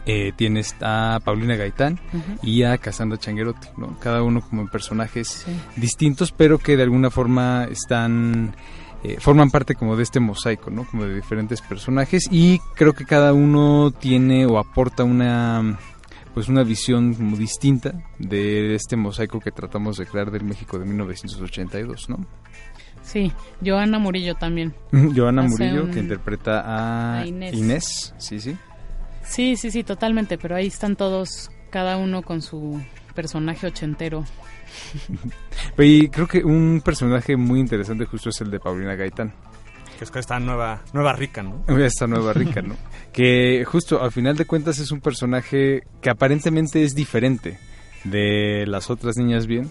eh, 0.06 0.32
tienes 0.36 0.76
a 0.80 1.18
Paulina 1.24 1.56
Gaitán 1.56 1.98
y 2.42 2.62
a 2.62 2.78
Cassandra 2.78 3.18
Changuerotti, 3.18 3.68
¿no? 3.76 3.98
Cada 3.98 4.22
uno 4.22 4.40
como 4.40 4.62
en 4.62 4.68
personajes 4.68 5.28
Sí. 5.46 5.52
distintos, 5.76 6.30
pero 6.30 6.58
que 6.58 6.76
de 6.76 6.82
alguna 6.84 7.10
forma 7.10 7.64
están 7.70 8.54
eh, 9.04 9.16
forman 9.20 9.50
parte 9.50 9.74
como 9.74 9.96
de 9.96 10.02
este 10.02 10.20
mosaico, 10.20 10.70
¿no? 10.70 10.84
Como 10.84 11.04
de 11.04 11.14
diferentes 11.14 11.60
personajes 11.60 12.28
y 12.30 12.58
creo 12.74 12.94
que 12.94 13.04
cada 13.04 13.32
uno 13.32 13.90
tiene 13.92 14.46
o 14.46 14.58
aporta 14.58 15.04
una 15.04 15.78
pues 16.34 16.48
una 16.48 16.62
visión 16.62 17.14
como 17.14 17.36
distinta 17.36 17.94
de 18.18 18.74
este 18.74 18.96
mosaico 18.96 19.40
que 19.40 19.50
tratamos 19.50 19.96
de 19.96 20.06
crear 20.06 20.30
del 20.30 20.44
México 20.44 20.78
de 20.78 20.84
1982, 20.84 22.08
¿no? 22.10 22.24
Sí, 23.02 23.32
Joana 23.64 23.98
Murillo 23.98 24.34
también. 24.34 24.74
Joana 25.16 25.42
Hace 25.42 25.50
Murillo 25.50 25.84
un- 25.84 25.90
que 25.90 26.00
interpreta 26.00 26.60
a, 26.60 27.20
a 27.20 27.26
Inés. 27.26 27.54
Inés, 27.54 28.14
sí, 28.18 28.38
sí. 28.40 28.56
Sí, 29.24 29.56
sí, 29.56 29.70
sí, 29.70 29.82
totalmente, 29.84 30.38
pero 30.38 30.56
ahí 30.56 30.66
están 30.66 30.94
todos, 30.96 31.50
cada 31.70 31.96
uno 31.96 32.22
con 32.22 32.40
su 32.42 32.80
personaje 33.14 33.66
ochentero. 33.66 34.24
Y 35.78 36.08
creo 36.08 36.26
que 36.26 36.44
un 36.44 36.80
personaje 36.84 37.36
muy 37.36 37.60
interesante 37.60 38.04
justo 38.04 38.30
es 38.30 38.40
el 38.40 38.50
de 38.50 38.58
Paulina 38.60 38.94
Gaitán. 38.94 39.32
Que 39.98 40.04
es 40.04 40.12
esta 40.14 40.38
nueva, 40.38 40.82
nueva 40.92 41.12
rica, 41.12 41.42
¿no? 41.42 41.64
Esta 41.78 42.06
nueva 42.06 42.32
rica, 42.32 42.62
¿no? 42.62 42.76
que 43.12 43.64
justo 43.64 44.00
al 44.00 44.12
final 44.12 44.36
de 44.36 44.44
cuentas 44.44 44.78
es 44.78 44.92
un 44.92 45.00
personaje 45.00 45.82
que 46.00 46.10
aparentemente 46.10 46.84
es 46.84 46.94
diferente 46.94 47.58
de 48.04 48.64
las 48.66 48.90
otras 48.90 49.16
niñas 49.16 49.46
bien. 49.48 49.70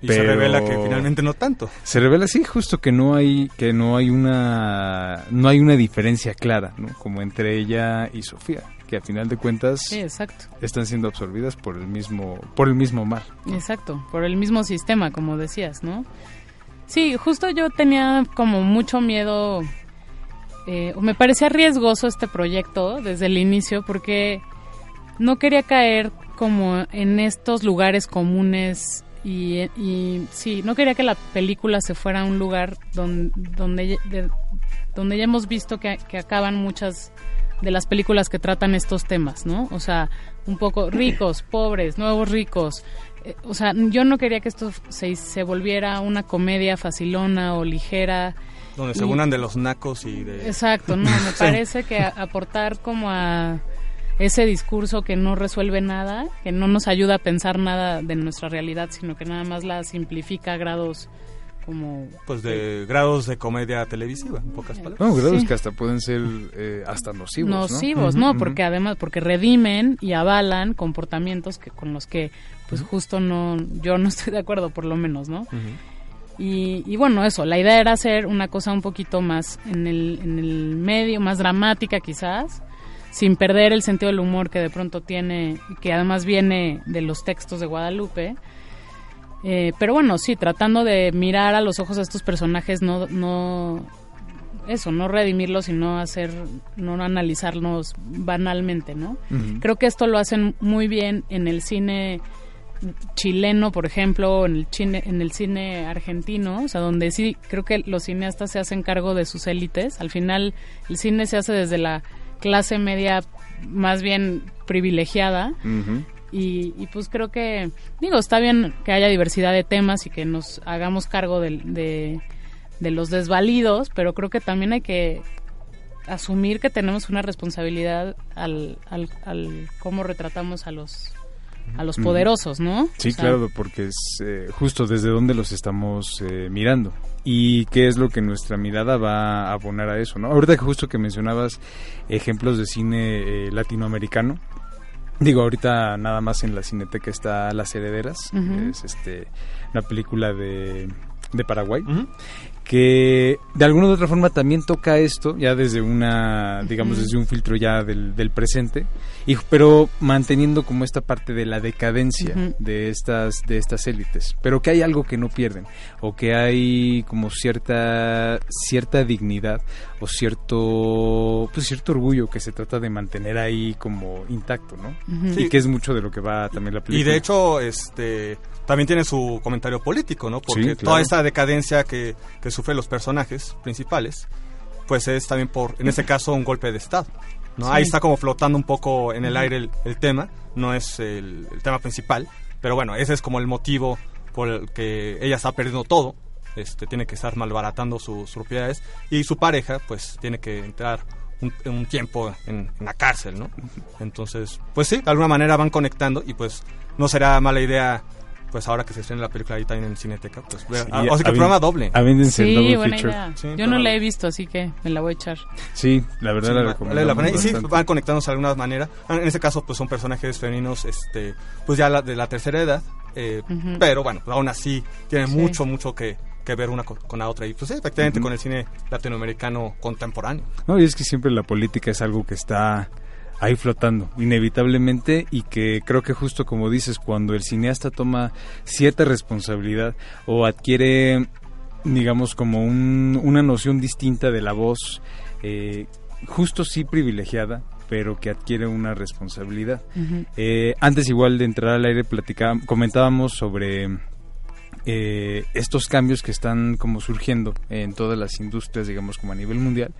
Y 0.00 0.08
se 0.08 0.14
Pero- 0.14 0.32
revela 0.34 0.64
que 0.64 0.76
finalmente 0.82 1.22
no 1.22 1.34
tanto. 1.34 1.70
Se 1.84 2.00
revela 2.00 2.24
así 2.24 2.42
justo 2.42 2.78
que 2.78 2.90
no 2.90 3.14
hay 3.14 3.48
que 3.56 3.72
no 3.72 3.96
hay 3.96 4.10
una 4.10 5.26
no 5.30 5.48
hay 5.48 5.60
una 5.60 5.76
diferencia 5.76 6.34
clara, 6.34 6.74
¿no? 6.76 6.88
Como 6.98 7.22
entre 7.22 7.56
ella 7.56 8.10
y 8.12 8.22
Sofía, 8.24 8.62
que 8.92 8.96
al 8.96 9.02
final 9.02 9.26
de 9.26 9.38
cuentas 9.38 9.80
Sí, 9.88 10.00
exacto, 10.00 10.44
están 10.60 10.84
siendo 10.84 11.08
absorbidas 11.08 11.56
por 11.56 11.78
el 11.78 11.86
mismo 11.86 12.38
por 12.54 12.68
el 12.68 12.74
mismo 12.74 13.06
mar. 13.06 13.22
exacto, 13.46 14.04
por 14.12 14.22
el 14.22 14.36
mismo 14.36 14.64
sistema, 14.64 15.10
como 15.10 15.38
decías, 15.38 15.82
¿no? 15.82 16.04
Sí, 16.84 17.16
justo 17.16 17.48
yo 17.48 17.70
tenía 17.70 18.22
como 18.34 18.60
mucho 18.60 19.00
miedo, 19.00 19.62
eh, 20.66 20.92
me 21.00 21.14
parecía 21.14 21.48
riesgoso 21.48 22.06
este 22.06 22.28
proyecto 22.28 23.00
desde 23.00 23.24
el 23.26 23.38
inicio 23.38 23.82
porque 23.82 24.42
no 25.18 25.36
quería 25.38 25.62
caer 25.62 26.12
como 26.36 26.84
en 26.92 27.18
estos 27.18 27.62
lugares 27.64 28.06
comunes 28.06 29.04
y, 29.24 29.70
y 29.74 30.26
sí, 30.32 30.60
no 30.66 30.74
quería 30.74 30.94
que 30.94 31.02
la 31.02 31.14
película 31.32 31.80
se 31.80 31.94
fuera 31.94 32.20
a 32.20 32.24
un 32.24 32.38
lugar 32.38 32.76
donde, 32.92 33.30
donde, 33.56 33.88
ya- 33.88 34.10
de- 34.10 34.28
donde 34.94 35.16
ya 35.16 35.24
hemos 35.24 35.48
visto 35.48 35.80
que, 35.80 35.98
que 36.10 36.18
acaban 36.18 36.56
muchas 36.56 37.10
de 37.62 37.70
las 37.70 37.86
películas 37.86 38.28
que 38.28 38.38
tratan 38.38 38.74
estos 38.74 39.04
temas, 39.04 39.46
¿no? 39.46 39.68
O 39.70 39.80
sea, 39.80 40.10
un 40.46 40.58
poco 40.58 40.90
ricos, 40.90 41.42
pobres, 41.50 41.96
nuevos 41.96 42.28
ricos. 42.28 42.84
Eh, 43.24 43.34
o 43.44 43.54
sea, 43.54 43.72
yo 43.74 44.04
no 44.04 44.18
quería 44.18 44.40
que 44.40 44.48
esto 44.48 44.70
se, 44.88 45.16
se 45.16 45.42
volviera 45.44 46.00
una 46.00 46.24
comedia 46.24 46.76
facilona 46.76 47.54
o 47.54 47.64
ligera. 47.64 48.34
Donde 48.76 48.94
se 48.94 49.04
Y- 49.04 49.08
unan 49.08 49.30
de 49.30 49.38
los 49.38 49.56
nacos 49.56 50.04
y 50.04 50.24
de... 50.24 50.46
Exacto, 50.46 50.96
no, 50.96 51.08
me 51.08 51.32
parece 51.38 51.84
que 51.84 51.98
a- 52.00 52.08
aportar 52.08 52.80
como 52.80 53.10
a 53.10 53.60
ese 54.18 54.44
discurso 54.44 55.02
que 55.02 55.16
no 55.16 55.34
resuelve 55.36 55.80
nada, 55.80 56.26
que 56.42 56.52
no 56.52 56.68
nos 56.68 56.86
ayuda 56.88 57.14
a 57.16 57.18
pensar 57.18 57.58
nada 57.58 58.02
de 58.02 58.14
nuestra 58.16 58.48
realidad, 58.48 58.88
sino 58.90 59.16
que 59.16 59.24
nada 59.24 59.44
más 59.44 59.64
la 59.64 59.84
simplifica 59.84 60.52
a 60.54 60.56
grados 60.58 61.08
como 61.64 62.08
Pues 62.26 62.42
de 62.42 62.84
grados 62.88 63.26
de 63.26 63.36
comedia 63.38 63.84
televisiva, 63.86 64.38
en 64.40 64.50
pocas 64.52 64.78
palabras. 64.78 65.00
No, 65.00 65.14
grados 65.14 65.40
Sí. 65.42 65.46
que 65.46 65.54
hasta 65.54 65.70
pueden 65.70 66.00
ser 66.00 66.20
eh, 66.54 66.84
hasta 66.86 67.12
nocivos, 67.12 67.50
¿no? 67.50 67.60
nocivos, 67.60 68.14
¿no? 68.16 68.30
ujú. 68.30 68.38
Porque 68.38 68.62
además, 68.62 68.96
porque 68.98 69.20
redimen 69.20 69.96
y 70.00 70.12
avalan 70.12 70.74
comportamientos 70.74 71.58
que 71.58 71.70
con 71.70 71.92
los 71.92 72.06
que, 72.06 72.30
pues 72.68 72.82
justo 72.82 73.20
no, 73.20 73.56
yo 73.82 73.98
no 73.98 74.08
estoy 74.08 74.32
de 74.32 74.38
acuerdo, 74.40 74.70
por 74.70 74.84
lo 74.84 74.96
menos, 74.96 75.28
¿no? 75.28 75.46
Y, 76.38 76.82
y 76.86 76.96
bueno, 76.96 77.24
eso, 77.24 77.44
la 77.44 77.58
idea 77.58 77.78
era 77.78 77.92
hacer 77.92 78.26
una 78.26 78.48
cosa 78.48 78.72
un 78.72 78.80
poquito 78.82 79.20
más 79.20 79.60
en 79.66 79.86
el, 79.86 80.18
en 80.22 80.38
el 80.38 80.76
medio, 80.76 81.20
más 81.20 81.38
dramática 81.38 82.00
quizás, 82.00 82.62
sin 83.10 83.36
perder 83.36 83.72
el 83.72 83.82
sentido 83.82 84.08
del 84.10 84.18
humor 84.20 84.48
que 84.48 84.58
de 84.58 84.70
pronto 84.70 85.02
tiene, 85.02 85.58
y 85.68 85.74
que 85.76 85.92
además 85.92 86.24
viene 86.24 86.80
de 86.86 87.02
los 87.02 87.22
textos 87.24 87.60
de 87.60 87.66
Guadalupe. 87.66 88.34
Eh, 89.44 89.72
pero 89.78 89.92
bueno, 89.92 90.18
sí, 90.18 90.36
tratando 90.36 90.84
de 90.84 91.10
mirar 91.12 91.54
a 91.54 91.60
los 91.60 91.80
ojos 91.80 91.98
a 91.98 92.02
estos 92.02 92.22
personajes, 92.22 92.80
no, 92.80 93.06
no, 93.08 93.84
eso, 94.68 94.92
no 94.92 95.08
redimirlos, 95.08 95.66
sino 95.66 95.98
hacer, 95.98 96.30
no 96.76 97.02
analizarlos 97.02 97.94
banalmente, 97.98 98.94
¿no? 98.94 99.16
Creo 99.60 99.76
que 99.76 99.86
esto 99.86 100.06
lo 100.06 100.18
hacen 100.18 100.54
muy 100.60 100.86
bien 100.86 101.24
en 101.28 101.48
el 101.48 101.62
cine 101.62 102.20
chileno, 103.14 103.72
por 103.72 103.86
ejemplo, 103.86 104.40
o 104.40 104.46
en 104.46 104.56
el 104.56 104.66
cine, 104.70 105.02
en 105.06 105.22
el 105.22 105.32
cine 105.32 105.86
argentino, 105.86 106.62
o 106.64 106.68
sea, 106.68 106.80
donde 106.80 107.10
sí 107.10 107.36
creo 107.48 107.64
que 107.64 107.82
los 107.86 108.04
cineastas 108.04 108.50
se 108.50 108.58
hacen 108.58 108.82
cargo 108.82 109.14
de 109.14 109.24
sus 109.24 109.46
élites. 109.46 110.00
Al 110.00 110.10
final, 110.10 110.54
el 110.88 110.96
cine 110.96 111.26
se 111.26 111.36
hace 111.36 111.52
desde 111.52 111.78
la 111.78 112.02
clase 112.40 112.78
media 112.78 113.22
más 113.68 114.02
bien 114.02 114.42
privilegiada 114.66 115.52
Ujú. 115.64 116.04
Y, 116.32 116.74
y, 116.78 116.88
pues 116.92 117.08
creo 117.08 117.28
que, 117.28 117.70
digo, 118.00 118.18
está 118.18 118.38
bien 118.40 118.74
que 118.84 118.92
haya 118.92 119.08
diversidad 119.08 119.52
de 119.52 119.64
temas 119.64 120.06
y 120.06 120.10
que 120.10 120.24
nos 120.24 120.62
hagamos 120.64 121.06
cargo 121.06 121.40
de, 121.40 122.20
de 122.80 122.90
los 122.90 123.10
desvalidos, 123.10 123.90
pero 123.94 124.12
creo 124.12 124.30
que 124.30 124.40
también 124.40 124.72
hay 124.72 124.80
que 124.80 125.22
asumir 126.06 126.60
que 126.60 126.70
tenemos 126.70 127.08
una 127.08 127.22
responsabilidad 127.22 128.16
al, 128.34 128.78
al, 128.90 129.08
al 129.24 129.68
cómo 129.78 130.02
retratamos 130.02 130.66
a 130.66 130.72
los 130.72 131.12
a 131.76 131.84
los 131.84 131.96
poderosos, 131.96 132.58
¿no? 132.58 132.88
Sí, 132.98 133.10
O 133.10 133.12
sea, 133.12 133.22
claro, 133.22 133.48
porque 133.54 133.86
es 133.86 134.18
eh, 134.20 134.48
justo 134.50 134.84
desde 134.86 135.08
donde 135.08 135.32
los 135.32 135.52
estamos 135.52 136.20
eh, 136.20 136.48
mirando 136.50 136.92
y 137.24 137.66
qué 137.66 137.86
es 137.86 137.96
lo 137.96 138.08
que 138.08 138.20
nuestra 138.20 138.56
mirada 138.56 138.96
va 138.96 139.44
a 139.44 139.52
abonar 139.52 139.88
a 139.88 140.00
eso, 140.00 140.18
¿no? 140.18 140.26
Ahorita 140.26 140.56
justo 140.58 140.88
que 140.88 140.98
mencionabas 140.98 141.60
ejemplos 142.08 142.58
de 142.58 142.66
cine 142.66 143.46
eh, 143.46 143.52
latinoamericano, 143.52 144.38
digo, 145.20 145.42
ahorita 145.42 145.96
nada 145.96 146.20
más 146.20 146.42
en 146.44 146.54
la 146.54 146.62
Cineteca 146.62 147.10
está 147.10 147.52
Las 147.52 147.74
Herederas, 147.74 148.30
es 148.70 148.84
este 148.84 149.28
una 149.72 149.82
película 149.82 150.32
de, 150.32 150.88
de 151.32 151.44
Paraguay, 151.44 151.82
que 152.64 153.38
de 153.54 153.64
alguna 153.64 153.88
u 153.88 153.90
otra 153.90 154.06
forma 154.06 154.30
también 154.30 154.62
toca 154.64 154.98
esto, 154.98 155.36
ya 155.36 155.54
desde 155.54 155.80
una, 155.80 156.62
digamos, 156.62 156.98
desde 156.98 157.16
un 157.18 157.26
filtro 157.26 157.56
ya 157.56 157.82
del, 157.82 158.14
del 158.14 158.30
presente, 158.30 158.86
y, 159.26 159.36
pero 159.50 159.88
manteniendo 160.00 160.62
como 160.62 160.84
esta 160.84 161.00
parte 161.00 161.32
de 161.32 161.46
la 161.46 161.60
decadencia 161.60 162.34
de 162.58 162.88
estas 162.88 163.42
de 163.46 163.58
estas 163.58 163.86
élites, 163.86 164.36
pero 164.42 164.60
que 164.60 164.70
hay 164.70 164.82
algo 164.82 165.04
que 165.04 165.16
no 165.16 165.28
pierden, 165.28 165.66
o 166.00 166.14
que 166.14 166.34
hay 166.34 167.02
como 167.04 167.30
cierta 167.30 168.38
cierta 168.48 169.04
dignidad 169.04 169.60
o 170.02 170.06
cierto 170.06 171.48
pues 171.52 171.66
cierto 171.66 171.92
orgullo 171.92 172.28
que 172.28 172.40
se 172.40 172.52
trata 172.52 172.80
de 172.80 172.90
mantener 172.90 173.38
ahí 173.38 173.74
como 173.78 174.24
intacto, 174.28 174.76
¿no? 174.76 174.94
Sí. 175.34 175.44
Y 175.44 175.48
que 175.48 175.58
es 175.58 175.66
mucho 175.66 175.94
de 175.94 176.02
lo 176.02 176.10
que 176.10 176.20
va 176.20 176.48
también 176.48 176.74
la 176.74 176.80
película. 176.82 177.00
Y 177.00 177.04
de 177.04 177.16
hecho, 177.16 177.60
este 177.60 178.38
también 178.66 178.86
tiene 178.86 179.04
su 179.04 179.40
comentario 179.42 179.80
político, 179.80 180.28
¿no? 180.30 180.40
Porque 180.40 180.62
Sí, 180.62 180.68
claro. 180.70 180.84
toda 180.84 181.00
esta 181.00 181.22
decadencia 181.22 181.84
que, 181.84 182.14
que 182.40 182.50
sufren 182.50 182.76
los 182.76 182.88
personajes 182.88 183.56
principales, 183.62 184.28
pues 184.86 185.08
es 185.08 185.26
también 185.26 185.48
por, 185.48 185.74
en 185.78 185.88
este 185.88 186.04
caso, 186.04 186.32
un 186.32 186.44
golpe 186.44 186.70
de 186.72 186.78
Estado. 186.78 187.06
¿no? 187.56 187.66
Sí. 187.66 187.72
Ahí 187.74 187.82
está 187.82 188.00
como 188.00 188.16
flotando 188.16 188.56
un 188.58 188.64
poco 188.64 189.12
en 189.12 189.24
el 189.24 189.36
aire 189.36 189.56
el, 189.56 189.70
el 189.84 189.98
tema, 189.98 190.28
no 190.54 190.74
es 190.74 190.98
el, 191.00 191.46
el 191.52 191.62
tema 191.62 191.78
principal, 191.78 192.28
pero 192.60 192.74
bueno, 192.74 192.94
ese 192.96 193.14
es 193.14 193.22
como 193.22 193.38
el 193.38 193.46
motivo 193.46 193.98
por 194.32 194.48
el 194.48 194.70
que 194.70 195.18
ella 195.20 195.36
está 195.36 195.52
perdiendo 195.52 195.84
todo, 195.84 196.14
este, 196.56 196.86
tiene 196.86 197.06
que 197.06 197.14
estar 197.14 197.36
malbaratando 197.36 197.98
sus 197.98 198.30
propiedades 198.32 198.82
y 199.10 199.24
su 199.24 199.36
pareja 199.36 199.78
pues 199.86 200.16
tiene 200.20 200.38
que 200.38 200.58
entrar 200.64 201.00
un, 201.40 201.52
un 201.66 201.86
tiempo 201.86 202.34
en, 202.46 202.70
en 202.78 202.86
la 202.86 202.94
cárcel, 202.94 203.38
¿no? 203.38 203.50
Entonces, 204.00 204.60
pues 204.74 204.88
sí, 204.88 204.98
de 205.00 205.10
alguna 205.10 205.28
manera 205.28 205.56
van 205.56 205.70
conectando 205.70 206.22
y 206.26 206.34
pues 206.34 206.62
no 206.98 207.08
será 207.08 207.40
mala 207.40 207.60
idea 207.60 208.02
pues 208.50 208.68
ahora 208.68 208.84
que 208.84 208.92
se 208.92 209.00
estrena 209.00 209.22
la 209.22 209.30
película 209.30 209.56
ahí 209.56 209.64
también 209.64 209.92
en 209.92 209.96
Cineteca, 209.96 210.42
pues 210.42 210.68
ver, 210.68 210.82
Sí, 210.84 210.90
ah, 210.92 211.04
o 211.10 211.16
sea 211.16 211.24
que 211.24 211.30
avin- 211.30 211.36
programa 211.36 211.58
doble. 211.58 211.90
Avéndense 211.94 212.42
el 212.42 212.48
Sí, 212.50 212.54
double 212.54 212.76
buena 212.76 212.96
feature. 212.98 213.12
idea. 213.14 213.32
Sí, 213.34 213.48
Yo 213.56 213.66
no 213.66 213.78
la 213.78 213.94
he 213.94 213.98
visto, 213.98 214.26
así 214.26 214.46
que 214.46 214.70
me 214.84 214.90
la 214.90 215.00
voy 215.00 215.12
a 215.12 215.14
echar. 215.14 215.38
Sí, 215.72 216.04
la 216.20 216.32
verdad 216.34 216.50
Sí, 216.50 216.54
la 216.56 216.62
recomiendo. 216.64 217.02
la 217.02 217.14
pena. 217.14 217.30
Y 217.30 217.38
sí, 217.38 217.50
van 217.70 217.84
conectándose 217.86 218.26
de 218.30 218.32
alguna 218.32 218.54
manera. 218.54 218.90
Ah, 219.08 219.14
En 219.14 219.26
este 219.26 219.40
caso, 219.40 219.64
pues 219.64 219.78
son 219.78 219.88
personajes 219.88 220.38
femeninos, 220.38 220.84
este, 220.84 221.34
pues 221.64 221.78
ya 221.78 221.88
la- 221.88 222.02
de 222.02 222.14
la 222.14 222.26
tercera 222.26 222.60
edad. 222.60 222.82
eh, 223.14 223.40
Ujú. 223.48 223.76
Pero 223.78 224.02
bueno, 224.02 224.20
aún 224.26 224.48
así 224.48 224.84
tienen 225.08 225.28
Sí. 225.28 225.34
mucho, 225.36 225.64
mucho 225.64 225.94
que, 225.94 226.18
que 226.44 226.54
ver 226.54 226.70
una 226.70 226.82
co- 226.84 226.96
con 226.96 227.18
la 227.18 227.28
otra. 227.28 227.46
Y 227.46 227.54
pues 227.54 227.68
sí, 227.70 227.74
efectivamente 227.78 228.20
con 228.20 228.32
el 228.32 228.38
cine 228.38 228.66
latinoamericano 228.90 229.74
contemporáneo. 229.80 230.44
No, 230.66 230.78
y 230.78 230.84
es 230.84 230.94
que 230.94 231.04
siempre 231.04 231.30
la 231.30 231.42
política 231.42 231.90
es 231.90 232.02
algo 232.02 232.24
que 232.24 232.34
está 232.34 232.90
ahí 233.40 233.56
flotando, 233.56 234.08
inevitablemente, 234.18 235.26
y 235.30 235.42
que 235.42 235.80
creo 235.84 236.02
que 236.02 236.12
justo 236.12 236.44
como 236.44 236.70
dices, 236.70 236.98
cuando 236.98 237.34
el 237.34 237.42
cineasta 237.42 237.90
toma 237.90 238.32
cierta 238.64 239.04
responsabilidad 239.04 239.94
o 240.26 240.46
adquiere, 240.46 241.26
digamos, 241.84 242.34
como 242.34 242.64
un- 242.64 243.20
una 243.22 243.42
noción 243.42 243.80
distinta 243.80 244.30
de 244.30 244.42
la 244.42 244.52
voz, 244.52 245.02
eh, 245.42 245.86
justo 246.26 246.64
sí 246.64 246.84
privilegiada, 246.84 247.62
pero 247.88 248.16
que 248.18 248.30
adquiere 248.30 248.66
una 248.68 248.94
responsabilidad. 248.94 249.82
Eh, 250.36 250.74
antes 250.80 251.08
igual 251.08 251.36
de 251.36 251.44
entrar 251.44 251.74
al 251.74 251.84
aire 251.84 252.04
platicábamos, 252.04 252.64
comentábamos 252.64 253.32
sobre 253.32 253.88
eh, 254.84 255.44
estos 255.54 255.86
cambios 255.86 256.22
que 256.22 256.30
están 256.30 256.76
como 256.76 257.00
surgiendo 257.00 257.54
en 257.70 257.94
todas 257.94 258.18
las 258.18 258.40
industrias, 258.40 258.88
digamos 258.88 259.18
como 259.18 259.32
a 259.32 259.36
nivel 259.36 259.58
mundial, 259.58 259.92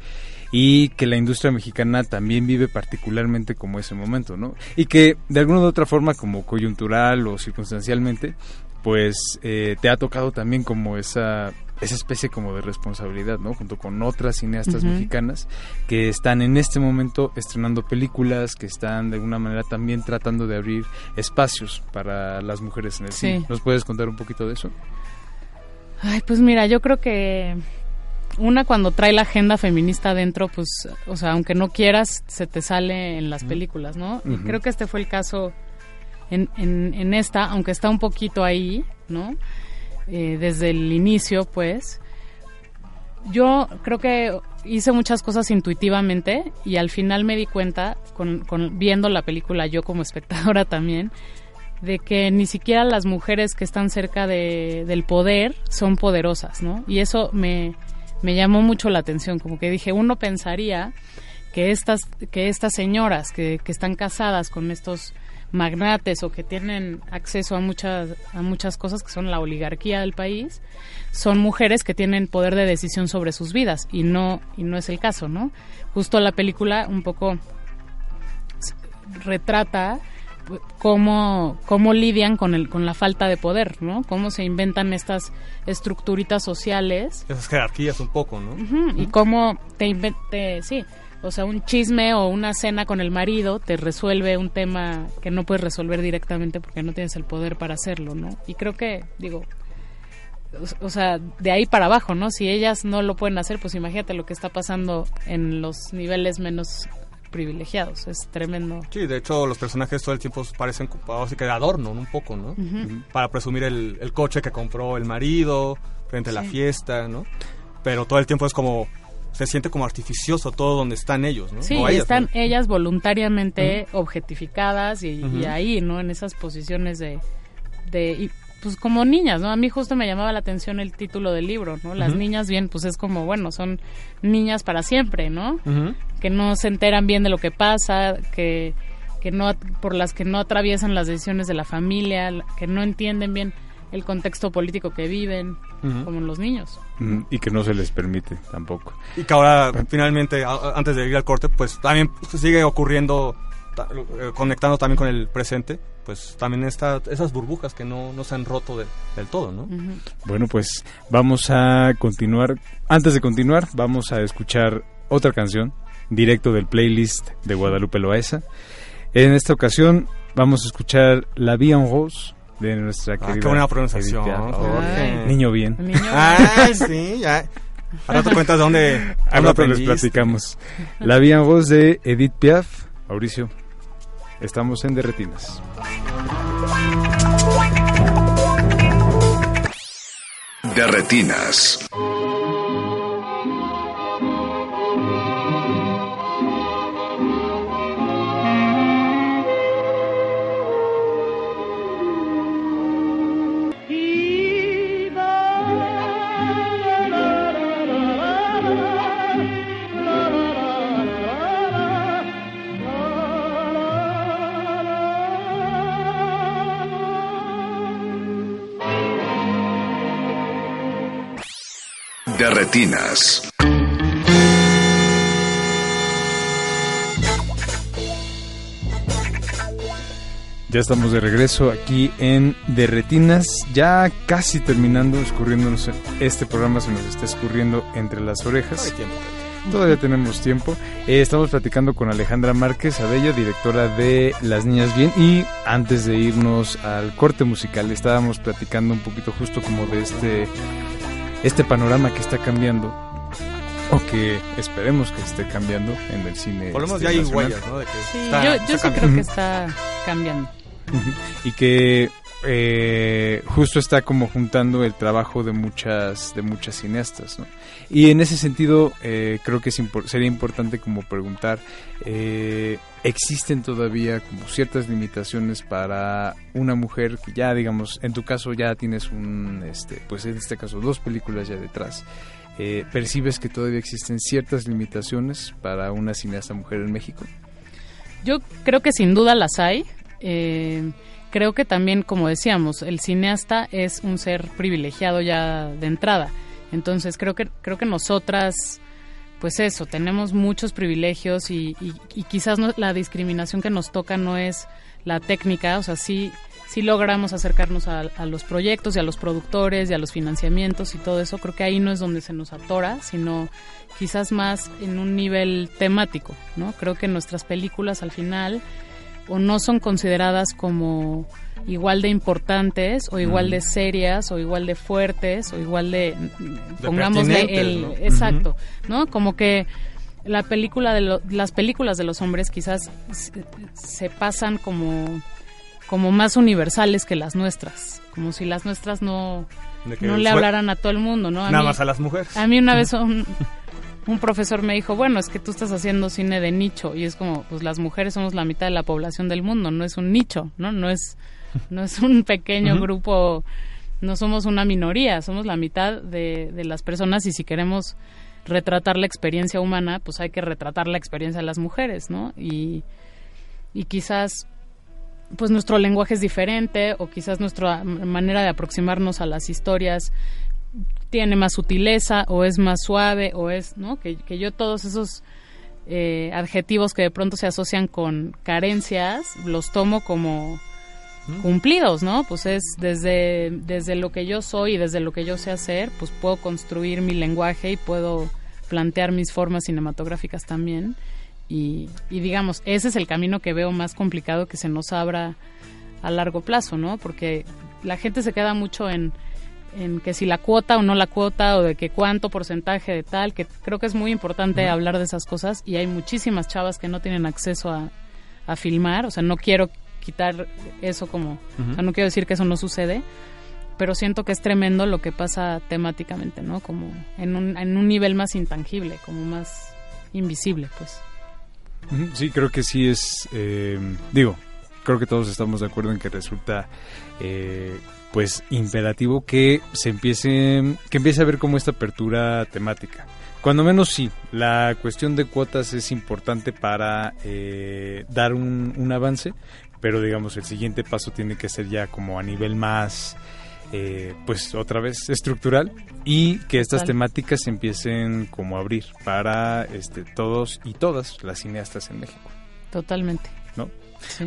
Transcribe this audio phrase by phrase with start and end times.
[0.51, 4.55] y que la industria mexicana también vive particularmente como ese momento, ¿no?
[4.77, 8.35] Y que de alguna u otra forma, como coyuntural o circunstancialmente,
[8.83, 13.55] pues eh, te ha tocado también como esa esa especie como de responsabilidad, ¿no?
[13.55, 15.49] Junto con otras cineastas mexicanas
[15.89, 20.57] que están en este momento estrenando películas, que están de alguna manera también tratando de
[20.57, 20.85] abrir
[21.17, 23.27] espacios para las mujeres en el Sí.
[23.33, 23.47] cine.
[23.49, 24.71] ¿Nos puedes contar un poquito de eso?
[26.01, 27.57] Ay, pues mira, yo creo que
[28.39, 32.63] una cuando trae la agenda feminista adentro, pues, o sea, aunque no quieras, se te
[32.63, 34.23] sale en las películas, ¿no?
[34.25, 34.39] Ujú.
[34.45, 35.53] creo que este fue el caso
[36.31, 39.35] en, en, en esta, aunque está un poquito ahí, ¿no?
[40.09, 42.01] Eh, desde el inicio, pues.
[43.31, 48.45] Yo creo que hice muchas cosas intuitivamente y al final me di cuenta, con,
[48.79, 51.13] viendo la película yo como espectadora también,
[51.81, 56.85] de que ni siquiera las mujeres que están cerca de, del poder son poderosas, ¿no?
[56.87, 57.75] Y eso me,
[58.23, 60.93] me llamó mucho la atención, como que dije, uno pensaría
[61.53, 65.13] que estas, que estas señoras que, que están casadas con estos
[65.53, 70.13] magnates o que tienen acceso a muchas, a muchas cosas que son la oligarquía del
[70.13, 70.63] país,
[71.13, 74.89] son mujeres que tienen poder de decisión sobre sus vidas y no, y no es
[74.89, 75.53] el caso, ¿no?
[75.95, 77.39] Justo la película un poco
[79.25, 80.01] retrata
[80.79, 84.03] cómo, cómo lidian con, el, con la falta de poder, ¿no?
[84.09, 85.33] Cómo se inventan estas
[85.67, 88.57] estructuritas sociales Esas jerarquías un poco, ¿no?
[88.97, 90.85] Y cómo te invente, sí,
[91.23, 95.31] o sea, un chisme o una cena con el marido te resuelve un tema que
[95.31, 98.31] no puedes resolver directamente porque no tienes el poder para hacerlo, ¿no?
[98.47, 99.45] Y creo que, digo,
[100.81, 102.31] o sea, de ahí para abajo, ¿no?
[102.31, 106.39] Si ellas no lo pueden hacer, pues imagínate lo que está pasando en los niveles
[106.39, 106.89] menos
[107.31, 108.07] privilegiados.
[108.07, 108.81] Es tremendo.
[108.91, 112.37] Sí, de hecho los personajes todo el tiempo parecen así que de adorno, un poco,
[112.37, 112.55] ¿no?
[113.13, 117.25] Para presumir el, el, coche que compró el marido frente a la fiesta, ¿no?
[117.83, 118.87] Pero todo el tiempo es como
[119.33, 121.63] se siente como artificioso todo donde están ellos, ¿no?
[121.63, 126.01] Sí, están ellas voluntariamente objetificadas y, ahí, ¿no?
[126.01, 127.19] En esas posiciones de,
[127.91, 128.31] de
[128.63, 129.51] pues como niñas, ¿no?
[129.51, 131.95] A mí justo me llamaba la atención el título del libro, ¿no?
[131.95, 133.81] Las niñas bien, pues es como, bueno, son
[134.23, 135.59] niñas para siempre, ¿no?
[136.21, 138.75] Que no se enteran bien de lo que pasa, que,
[139.21, 143.35] que no, por las que no atraviesan las decisiones de la familia, que no entienden
[143.35, 143.53] bien
[143.93, 146.81] el contexto político que viven, como los niños.
[147.31, 148.95] Y que no se les permite tampoco.
[149.17, 153.37] Y que ahora, finalmente, antes de ir al corte, pues también sigue ocurriendo
[153.79, 158.35] eh, conectando también con el presente, pues también está esas burbujas que no, no se
[158.35, 159.67] han roto del todo, ¿no?
[160.27, 162.61] Bueno, pues vamos a continuar.
[162.89, 165.73] Antes de continuar, vamos a escuchar otra canción
[166.11, 168.43] directo del playlist de Guadalupe Loaesa.
[169.15, 173.41] En esta ocasión vamos a escuchar La Vie en Rose de nuestra ah, querida.
[173.41, 174.25] qué buena pronunciación.
[175.27, 175.77] Niño bien.
[176.13, 177.45] Ay, sí, ya.
[178.07, 179.17] Ahora te cuentas de dónde.
[179.31, 180.59] Ahora les platicamos.
[180.99, 182.85] La Vie en Rose de Edith Piaf.
[183.09, 183.51] Mauricio,
[184.41, 185.63] Estamos en Derretinas.
[190.75, 191.87] Derretinas.
[222.43, 223.53] De retinas.
[230.69, 236.91] Ya estamos de regreso aquí en De Retinas, ya casi terminando, escurriéndonos, este programa se
[236.91, 238.93] nos está escurriendo entre las orejas.
[239.71, 240.77] Todavía tenemos tiempo.
[241.07, 245.13] Eh, estamos platicando con Alejandra Márquez Abella, directora de Las Niñas Bien.
[245.17, 250.49] Y antes de irnos al corte musical, estábamos platicando un poquito justo como de este
[251.43, 252.93] este panorama que está cambiando
[253.91, 256.71] o que esperemos que esté cambiando en el cine.
[256.71, 257.79] Por lo menos este, ya hay huellas, ¿no?
[257.79, 259.67] De que sí, yo, yo sí creo que está
[260.07, 260.49] cambiando.
[261.45, 262.11] y que
[262.45, 267.47] eh, justo está como juntando el trabajo de muchas de muchas cineastas ¿no?
[267.89, 271.59] y en ese sentido eh, creo que sería importante como preguntar
[272.05, 278.53] eh, existen todavía como ciertas limitaciones para una mujer que ya digamos en tu caso
[278.53, 282.05] ya tienes un este pues en este caso dos películas ya detrás
[282.93, 287.25] percibes que todavía existen ciertas limitaciones para una cineasta mujer en México
[288.25, 289.85] yo creo que sin duda las hay
[290.23, 290.93] eh,
[291.33, 296.31] creo que también, como decíamos, el cineasta es un ser privilegiado ya de entrada.
[296.71, 298.81] Entonces creo que creo que nosotras,
[299.41, 301.75] pues eso, tenemos muchos privilegios y,
[302.29, 304.69] quizás la discriminación que nos toca no es
[305.05, 306.31] la técnica, o sea, sí,
[306.69, 310.95] sí logramos acercarnos a, a, los proyectos y a los productores y a los financiamientos
[310.95, 311.39] y todo eso.
[311.39, 313.49] Creo que ahí no es donde se nos atora, sino
[313.99, 316.73] quizás más en un nivel temático, ¿no?
[316.79, 318.63] Creo que nuestras películas al final
[319.33, 321.27] o no son consideradas como
[321.67, 326.15] igual de importantes o igual de serias o igual de fuertes o igual de,
[326.83, 328.57] pongámosle el exacto
[328.89, 329.67] no como que
[330.25, 332.91] la película de las películas de los hombres quizás
[333.73, 335.23] se, pasan como
[335.87, 339.47] como más universales que las nuestras como si las nuestras no
[340.01, 342.37] no le hablaran a todo el mundo no nada más a las mujeres.
[342.37, 343.25] a mí una vez un,
[344.07, 347.17] un profesor me dijo, bueno, es que tú estás haciendo cine de nicho y es
[347.17, 350.13] como, pues las mujeres somos la mitad de la población del mundo, no es un
[350.13, 350.73] nicho, ¿no?
[350.73, 351.17] No es,
[351.71, 353.45] no es un pequeño grupo,
[354.01, 357.97] no somos una minoría, somos la mitad de, de las personas y si queremos
[358.45, 362.33] retratar la experiencia humana, pues hay que retratar la experiencia de las mujeres, ¿no?
[362.37, 362.83] Y,
[363.73, 364.49] y quizás
[365.37, 370.13] pues nuestro lenguaje es diferente o quizás nuestra manera de aproximarnos a las historias
[371.13, 374.01] tiene más sutileza o es más suave o es, ¿no?
[374.01, 375.23] Que, yo todos esos
[375.87, 380.59] eh, adjetivos que de pronto se asocian con carencias los tomo como
[381.43, 382.25] cumplidos, ¿no?
[382.25, 385.91] Pues es desde, desde lo que yo soy y desde lo que yo sé hacer,
[385.99, 388.31] pues puedo construir mi lenguaje y puedo
[388.71, 390.97] plantear mis formas cinematográficas también.
[391.47, 395.37] Y, y digamos, ese es el camino que veo más complicado que se nos abra
[396.01, 396.97] a largo plazo, ¿no?
[396.97, 397.45] Porque
[397.83, 399.13] la gente se queda mucho en
[399.77, 403.03] en que si la cuota o no la cuota o de que cuánto porcentaje de
[403.03, 406.79] tal, que creo que es muy importante hablar de esas cosas y hay muchísimas chavas
[406.79, 407.91] que no tienen acceso a,
[408.47, 410.47] a filmar, o sea, no quiero quitar
[410.81, 411.39] eso como,
[411.71, 413.03] o sea, no quiero decir que eso no sucede,
[413.79, 416.61] pero siento que es tremendo lo que pasa temáticamente, ¿no?
[416.61, 419.75] Como en un, en un nivel más intangible, como más
[420.13, 421.01] invisible, pues.
[422.15, 423.79] Sí, creo que sí es, eh,
[424.13, 424.37] digo,
[424.85, 426.69] creo que todos estamos de acuerdo en que resulta,
[427.21, 427.77] eh,
[428.13, 433.07] pues, imperativo que se empiece, que empiece a ver como esta apertura temática.
[433.41, 439.35] Cuando menos sí, la cuestión de cuotas es importante para eh, dar un, un avance,
[439.81, 443.17] pero digamos el siguiente paso tiene que ser ya como a nivel más,
[443.73, 445.73] eh, pues otra vez estructural
[446.05, 451.41] y que estas temáticas se empiecen como a abrir para este, todos y todas las
[451.41, 452.31] cineastas en México.
[452.71, 453.42] Totalmente.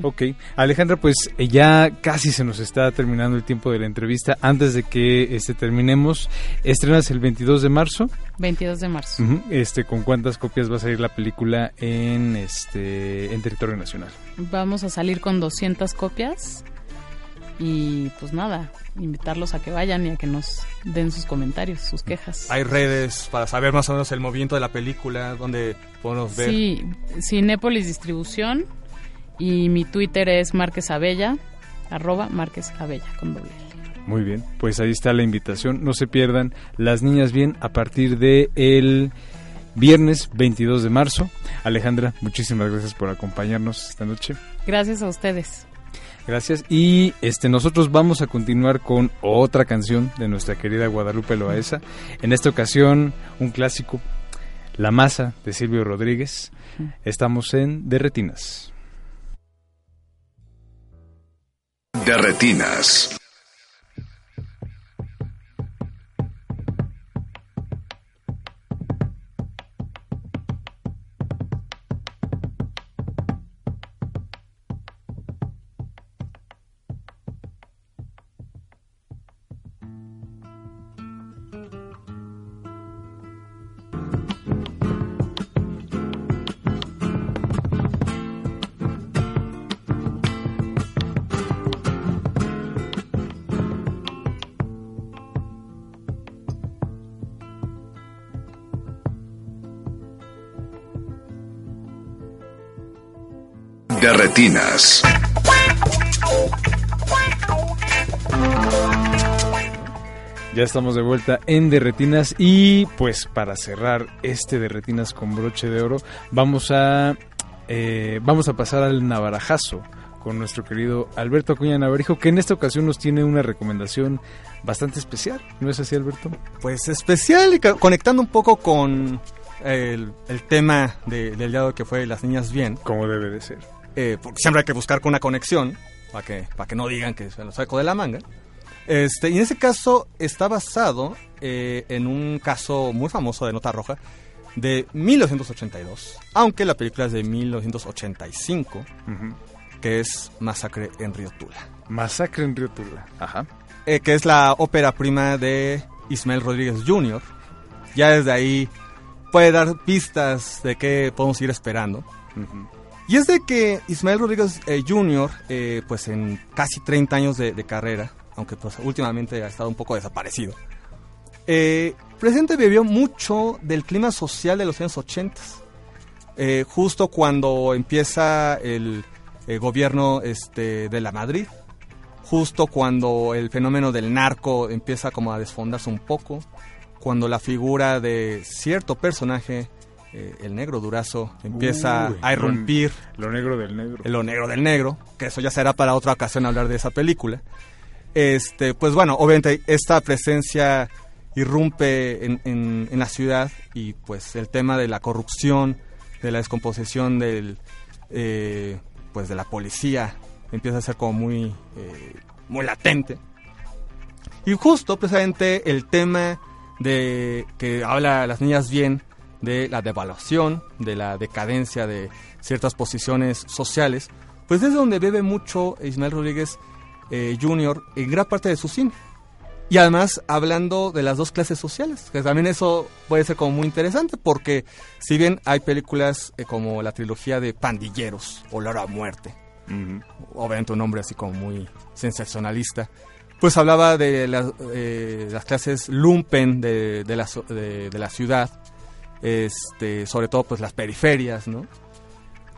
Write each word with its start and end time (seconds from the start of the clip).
Ok, 0.02 0.24
Alejandra, 0.56 0.98
pues 0.98 1.16
eh, 1.38 1.48
ya 1.48 1.92
casi 2.02 2.32
se 2.32 2.44
nos 2.44 2.60
está 2.60 2.92
terminando 2.92 3.38
el 3.38 3.44
tiempo 3.44 3.72
de 3.72 3.80
la 3.80 3.86
entrevista. 3.86 4.38
Antes 4.42 4.74
de 4.74 4.84
que 4.84 5.36
este 5.36 5.54
terminemos, 5.54 6.30
estrenas 6.64 7.12
el 7.12 7.20
22 7.20 7.62
de 7.62 7.70
marzo. 7.70 8.10
22 8.38 8.80
de 8.80 8.88
marzo. 8.90 9.24
Este, 9.50 9.86
¿con 9.86 10.04
cuántas 10.04 10.38
copias 10.38 10.72
va 10.72 10.78
a 10.78 10.80
salir 10.80 11.00
la 11.00 11.10
película 11.10 11.74
en 11.78 12.36
este 12.36 13.34
en 13.34 13.42
territorio 13.42 13.76
nacional? 13.76 14.10
Vamos 14.38 14.84
a 14.84 14.90
salir 14.90 15.22
con 15.22 15.40
200 15.40 15.94
copias 15.94 16.64
y 17.58 18.10
pues 18.20 18.34
nada, 18.34 18.72
invitarlos 19.00 19.54
a 19.54 19.60
que 19.62 19.72
vayan 19.72 20.06
y 20.06 20.10
a 20.10 20.16
que 20.18 20.28
nos 20.28 20.64
den 20.84 21.12
sus 21.12 21.26
comentarios, 21.26 21.80
sus 21.80 22.04
quejas. 22.04 22.52
Hay 22.52 22.64
redes 22.64 23.30
para 23.32 23.48
saber 23.48 23.72
más 23.72 23.88
o 23.90 23.94
menos 23.94 24.12
el 24.12 24.20
movimiento 24.20 24.56
de 24.56 24.62
la 24.62 24.70
película, 24.70 25.36
donde 25.36 25.76
podemos 26.02 26.36
ver. 26.36 26.50
Sí, 26.50 26.84
Cinépolis 27.22 27.88
Distribución 27.88 28.66
y 29.39 29.69
mi 29.69 29.86
Twitter 29.86 30.30
es 30.30 30.54
Márquez 30.54 30.91
Abella, 30.91 31.38
arroba 31.89 32.30
Márquez 32.30 32.71
Abella 32.80 33.06
con 33.19 33.34
doble. 33.34 33.52
Muy 34.08 34.24
bien, 34.24 34.43
pues 34.60 34.80
ahí 34.80 34.91
está 34.91 35.13
la 35.13 35.24
invitación. 35.24 35.84
No 35.84 35.93
se 35.93 36.08
pierdan 36.08 36.54
Las 36.78 37.02
Niñas 37.02 37.32
Bien 37.32 37.58
a 37.60 37.69
partir 37.69 38.19
de 38.19 38.50
el 38.56 39.12
viernes 39.74 40.30
22 40.34 40.84
de 40.84 40.89
marzo. 40.89 41.30
Alejandra, 41.63 42.13
muchísimas 42.21 42.71
gracias 42.71 42.93
por 42.93 43.10
acompañarnos 43.10 43.89
esta 43.89 44.06
noche. 44.06 44.36
Gracias 44.67 45.02
a 45.02 45.08
ustedes. 45.08 45.65
Gracias. 46.28 46.63
Y 46.69 47.13
este 47.21 47.50
nosotros 47.50 47.91
vamos 47.91 48.21
a 48.21 48.28
continuar 48.28 48.80
con 48.80 49.12
otra 49.21 49.65
canción 49.65 50.12
de 50.17 50.28
nuestra 50.28 50.56
querida 50.56 50.88
Guadalupe 50.88 51.36
Loaesa. 51.36 51.82
En 52.21 52.34
esta 52.34 52.50
ocasión, 52.50 53.13
un 53.39 53.50
clásico, 53.52 54.02
La 54.78 54.91
Masa 54.91 55.34
de 55.43 55.54
Silvio 55.54 55.84
Rodríguez. 55.84 56.52
Estamos 57.04 57.54
en 57.54 57.88
De 57.89 58.00
De 62.04 62.18
retinas. 62.18 63.16
De 104.06 104.13
retinas. 104.13 105.02
Ya 110.54 110.63
estamos 110.63 110.96
de 110.96 111.02
vuelta 111.02 111.39
en 111.48 111.70
De 111.70 111.80
Retinas 111.80 112.34
y 112.38 112.86
pues 112.98 113.26
para 113.26 113.56
cerrar 113.58 114.06
este 114.24 114.58
De 114.60 114.70
Retinas 114.70 115.13
con 115.13 115.36
broche 115.36 115.70
de 115.70 115.82
oro 115.82 115.98
vamos 116.32 116.72
a 116.72 117.15
eh, 117.68 118.20
vamos 118.24 118.48
a 118.48 118.54
pasar 118.54 118.84
al 118.84 119.06
navarajazo 119.08 119.82
con 120.24 120.39
nuestro 120.39 120.63
querido 120.63 121.10
Alberto 121.18 121.54
Acuña 121.54 121.78
Navarijo 121.78 122.18
que 122.18 122.30
en 122.30 122.38
esta 122.38 122.54
ocasión 122.54 122.86
nos 122.86 122.98
tiene 123.00 123.24
una 123.24 123.41
recomendación 123.41 124.22
bastante 124.63 125.00
especial, 125.00 125.41
¿no 125.60 125.70
es 125.70 125.80
así 125.80 125.96
Alberto? 125.96 126.32
Pues 126.62 126.88
especial 126.88 127.54
y 127.54 127.60
conectando 127.60 128.22
un 128.22 128.30
poco 128.30 128.56
con 128.56 129.20
el, 129.63 130.13
el 130.30 130.44
tema 130.44 130.96
de- 131.06 131.32
del 131.36 131.52
día 131.52 131.60
de 131.62 131.65
hoy 131.68 131.74
que 131.74 131.86
fue 131.86 132.06
Las 132.06 132.24
Niñas 132.24 132.52
Bien. 132.52 132.76
Como 132.78 133.08
debe 133.08 133.30
de 133.30 133.41
ser. 133.41 133.60
Eh, 133.96 134.18
porque 134.22 134.40
siempre 134.40 134.60
hay 134.62 134.66
que 134.66 134.74
buscar 134.74 135.02
con 135.02 135.10
una 135.10 135.20
conexión 135.20 135.78
para 136.12 136.26
que, 136.26 136.48
para 136.56 136.68
que 136.68 136.76
no 136.76 136.88
digan 136.88 137.14
que 137.14 137.30
se 137.32 137.44
lo 137.44 137.52
saco 137.52 137.78
de 137.78 137.84
la 137.84 137.96
manga. 137.96 138.20
Este, 138.88 139.30
y 139.30 139.38
en 139.38 139.42
ese 139.44 139.58
caso 139.58 140.08
está 140.20 140.48
basado 140.48 141.16
eh, 141.42 141.86
en 141.90 142.06
un 142.08 142.40
caso 142.40 142.94
muy 142.94 143.10
famoso 143.10 143.46
de 143.48 143.54
Nota 143.54 143.72
Roja 143.72 143.98
de 144.56 144.86
1982, 144.94 146.18
aunque 146.34 146.66
la 146.66 146.76
película 146.76 147.06
es 147.08 147.12
de 147.12 147.24
1985, 147.24 148.80
Ujú. 148.80 149.36
que 149.82 150.00
es 150.00 150.32
Masacre 150.40 150.90
en 151.00 151.14
Río 151.14 151.30
Tula, 151.38 151.58
Masacre 151.90 152.44
en 152.46 152.56
Río 152.56 152.70
Tula. 152.70 153.06
Ajá. 153.20 153.46
eh, 153.86 154.00
que 154.00 154.14
es 154.14 154.24
la 154.26 154.54
ópera 154.58 154.92
prima 154.94 155.38
de 155.38 155.84
Ismael 156.10 156.42
Rodríguez 156.42 156.84
Jr. 156.86 157.22
Ya 157.96 158.10
desde 158.12 158.32
ahí 158.32 158.70
puede 159.32 159.52
dar 159.52 159.78
pistas 159.84 160.62
de 160.64 160.76
qué 160.76 161.12
podemos 161.16 161.42
ir 161.42 161.50
esperando. 161.50 162.00
Ujú. 162.36 162.68
Y 163.08 163.18
es 163.18 163.28
de 163.28 163.41
que 163.46 163.82
Ismael 163.88 164.20
Rodríguez 164.20 164.60
eh, 164.65 164.84
Jr., 164.88 165.30
eh, 165.50 165.82
pues 165.88 166.08
en 166.08 166.39
casi 166.56 166.80
30 166.80 167.15
años 167.15 167.38
de, 167.38 167.63
carrera, 167.63 168.12
aunque 168.36 168.56
pues 168.56 168.78
últimamente 168.84 169.44
ha 169.44 169.48
estado 169.48 169.70
un 169.70 169.76
poco 169.76 169.96
desaparecido, 169.96 170.54
eh, 171.48 171.94
presente 172.20 172.58
vivió 172.58 172.84
mucho 172.84 173.60
del 173.62 173.84
clima 173.84 174.12
social 174.12 174.58
de 174.58 174.65
los 174.65 174.80
años 174.82 174.98
80. 174.98 175.41
Eh, 176.38 176.65
justo 176.68 177.08
cuando 177.08 177.74
empieza 177.74 178.56
el, 178.56 179.06
eh, 179.48 179.58
gobierno 179.58 180.22
este, 180.22 180.89
de 180.89 181.02
la 181.02 181.12
Madrid, 181.12 181.48
justo 182.24 182.68
cuando 182.68 183.34
el 183.36 183.50
fenómeno 183.50 183.91
del 183.91 184.13
narco 184.13 184.70
empieza 184.70 185.12
como 185.12 185.32
a 185.32 185.39
desfondarse 185.39 185.89
un 185.89 186.00
poco, 186.00 186.39
cuando 187.00 187.28
la 187.28 187.39
figura 187.39 188.00
de 188.00 188.41
cierto 188.44 188.96
personaje, 188.96 189.70
eh, 190.17 190.36
el 190.43 190.56
negro 190.56 190.80
Durazo, 190.80 191.36
empieza 191.43 192.10
Uy, 192.12 192.17
a 192.21 192.32
irrumpir 192.34 192.91
Lo 193.17 193.30
negro 193.32 193.58
del 193.58 193.75
negro. 193.75 194.01
lo 194.06 194.23
negro 194.23 194.47
del 194.47 194.63
negro, 194.63 194.97
que 195.17 195.25
eso 195.25 195.41
ya 195.41 195.51
será 195.51 195.73
para 195.73 195.93
otra 195.93 196.13
ocasión 196.13 196.45
hablar 196.45 196.67
de 196.69 196.75
esa 196.78 196.89
película. 196.89 197.41
Este, 198.13 198.73
pues 198.73 198.93
bueno, 198.93 199.15
obviamente 199.15 199.62
esta 199.67 199.99
presencia 200.01 200.89
irrumpe 201.36 202.25
en, 202.25 202.39
en- 202.45 202.88
en 202.91 202.99
la 202.99 203.08
ciudad 203.08 203.51
y 203.73 203.91
pues 203.93 204.36
el 204.38 204.47
tema 204.47 204.78
de 204.78 204.88
la 204.88 205.01
corrupción, 205.01 205.78
de 206.21 206.32
la 206.32 206.38
descomposición 206.38 207.19
del, 207.19 207.58
eh, 208.10 208.80
pues 209.12 209.28
de 209.28 209.36
la 209.36 209.43
policía 209.43 210.15
empieza 210.54 210.78
a 210.78 210.82
ser 210.82 210.95
como 210.95 211.12
muy, 211.13 211.54
eh, 211.75 212.13
muy 212.47 212.65
latente. 212.65 213.17
Y 214.45 214.54
justo 214.54 214.95
precisamente 214.97 215.69
el 215.69 215.86
tema 215.88 216.39
de 216.80 217.45
que 217.57 217.84
habla 217.84 218.26
las 218.28 218.39
niñas 218.41 218.70
bien 218.70 219.01
de 219.46 219.70
la 219.70 219.82
devaluación, 219.82 220.62
de 220.80 220.96
la 220.96 221.18
decadencia 221.18 221.88
de 221.88 222.10
ciertas 222.41 222.76
posiciones 222.76 223.43
sociales, 223.48 224.10
pues 224.48 224.62
es 224.64 224.74
donde 224.74 225.00
bebe 225.00 225.22
mucho 225.22 225.76
Ismael 225.82 226.12
Rodríguez 226.12 226.60
eh, 227.12 227.38
Jr. 227.41 227.82
en 227.96 228.12
gran 228.12 228.26
parte 228.26 228.50
de 228.50 228.58
su 228.58 228.68
cine. 228.68 228.91
Y 229.68 229.78
además 229.78 230.22
hablando 230.28 230.91
de 230.91 231.02
las 231.02 231.18
dos 231.18 231.32
clases 231.32 231.58
sociales, 231.58 232.10
que 232.12 232.22
también 232.22 232.46
eso 232.46 232.88
puede 233.08 233.24
ser 233.24 233.36
como 233.36 233.52
muy 233.52 233.66
interesante, 233.66 234.16
porque 234.18 234.64
si 235.00 235.18
bien 235.18 235.41
hay 235.46 235.60
películas 235.62 236.34
eh, 236.38 236.43
como 236.46 236.84
la 236.84 236.91
trilogía 236.91 237.39
de 237.39 237.54
Pandilleros, 237.56 238.43
Olor 238.52 238.78
a 238.78 238.86
Muerte, 238.86 239.34
Ujú. 239.68 240.02
obviamente 240.36 240.74
un 240.74 240.78
nombre 240.80 241.02
así 241.02 241.16
como 241.16 241.34
muy 241.34 241.68
sensacionalista, 241.96 242.89
pues 243.39 243.58
hablaba 243.58 243.98
de 243.98 244.28
la- 244.28 244.54
eh, 244.74 245.28
las 245.32 245.46
clases 245.46 245.89
lumpen 245.89 246.62
de, 246.62 247.04
de 247.04 247.16
la, 247.16 247.26
so- 247.28 247.41
de- 247.50 247.89
de 247.89 248.00
la 248.00 248.10
ciudad, 248.10 248.50
este, 249.26 250.05
sobre 250.05 250.28
todo 250.28 250.43
pues 250.43 250.61
las 250.61 250.71
periferias, 250.73 251.47
¿no? 251.47 251.65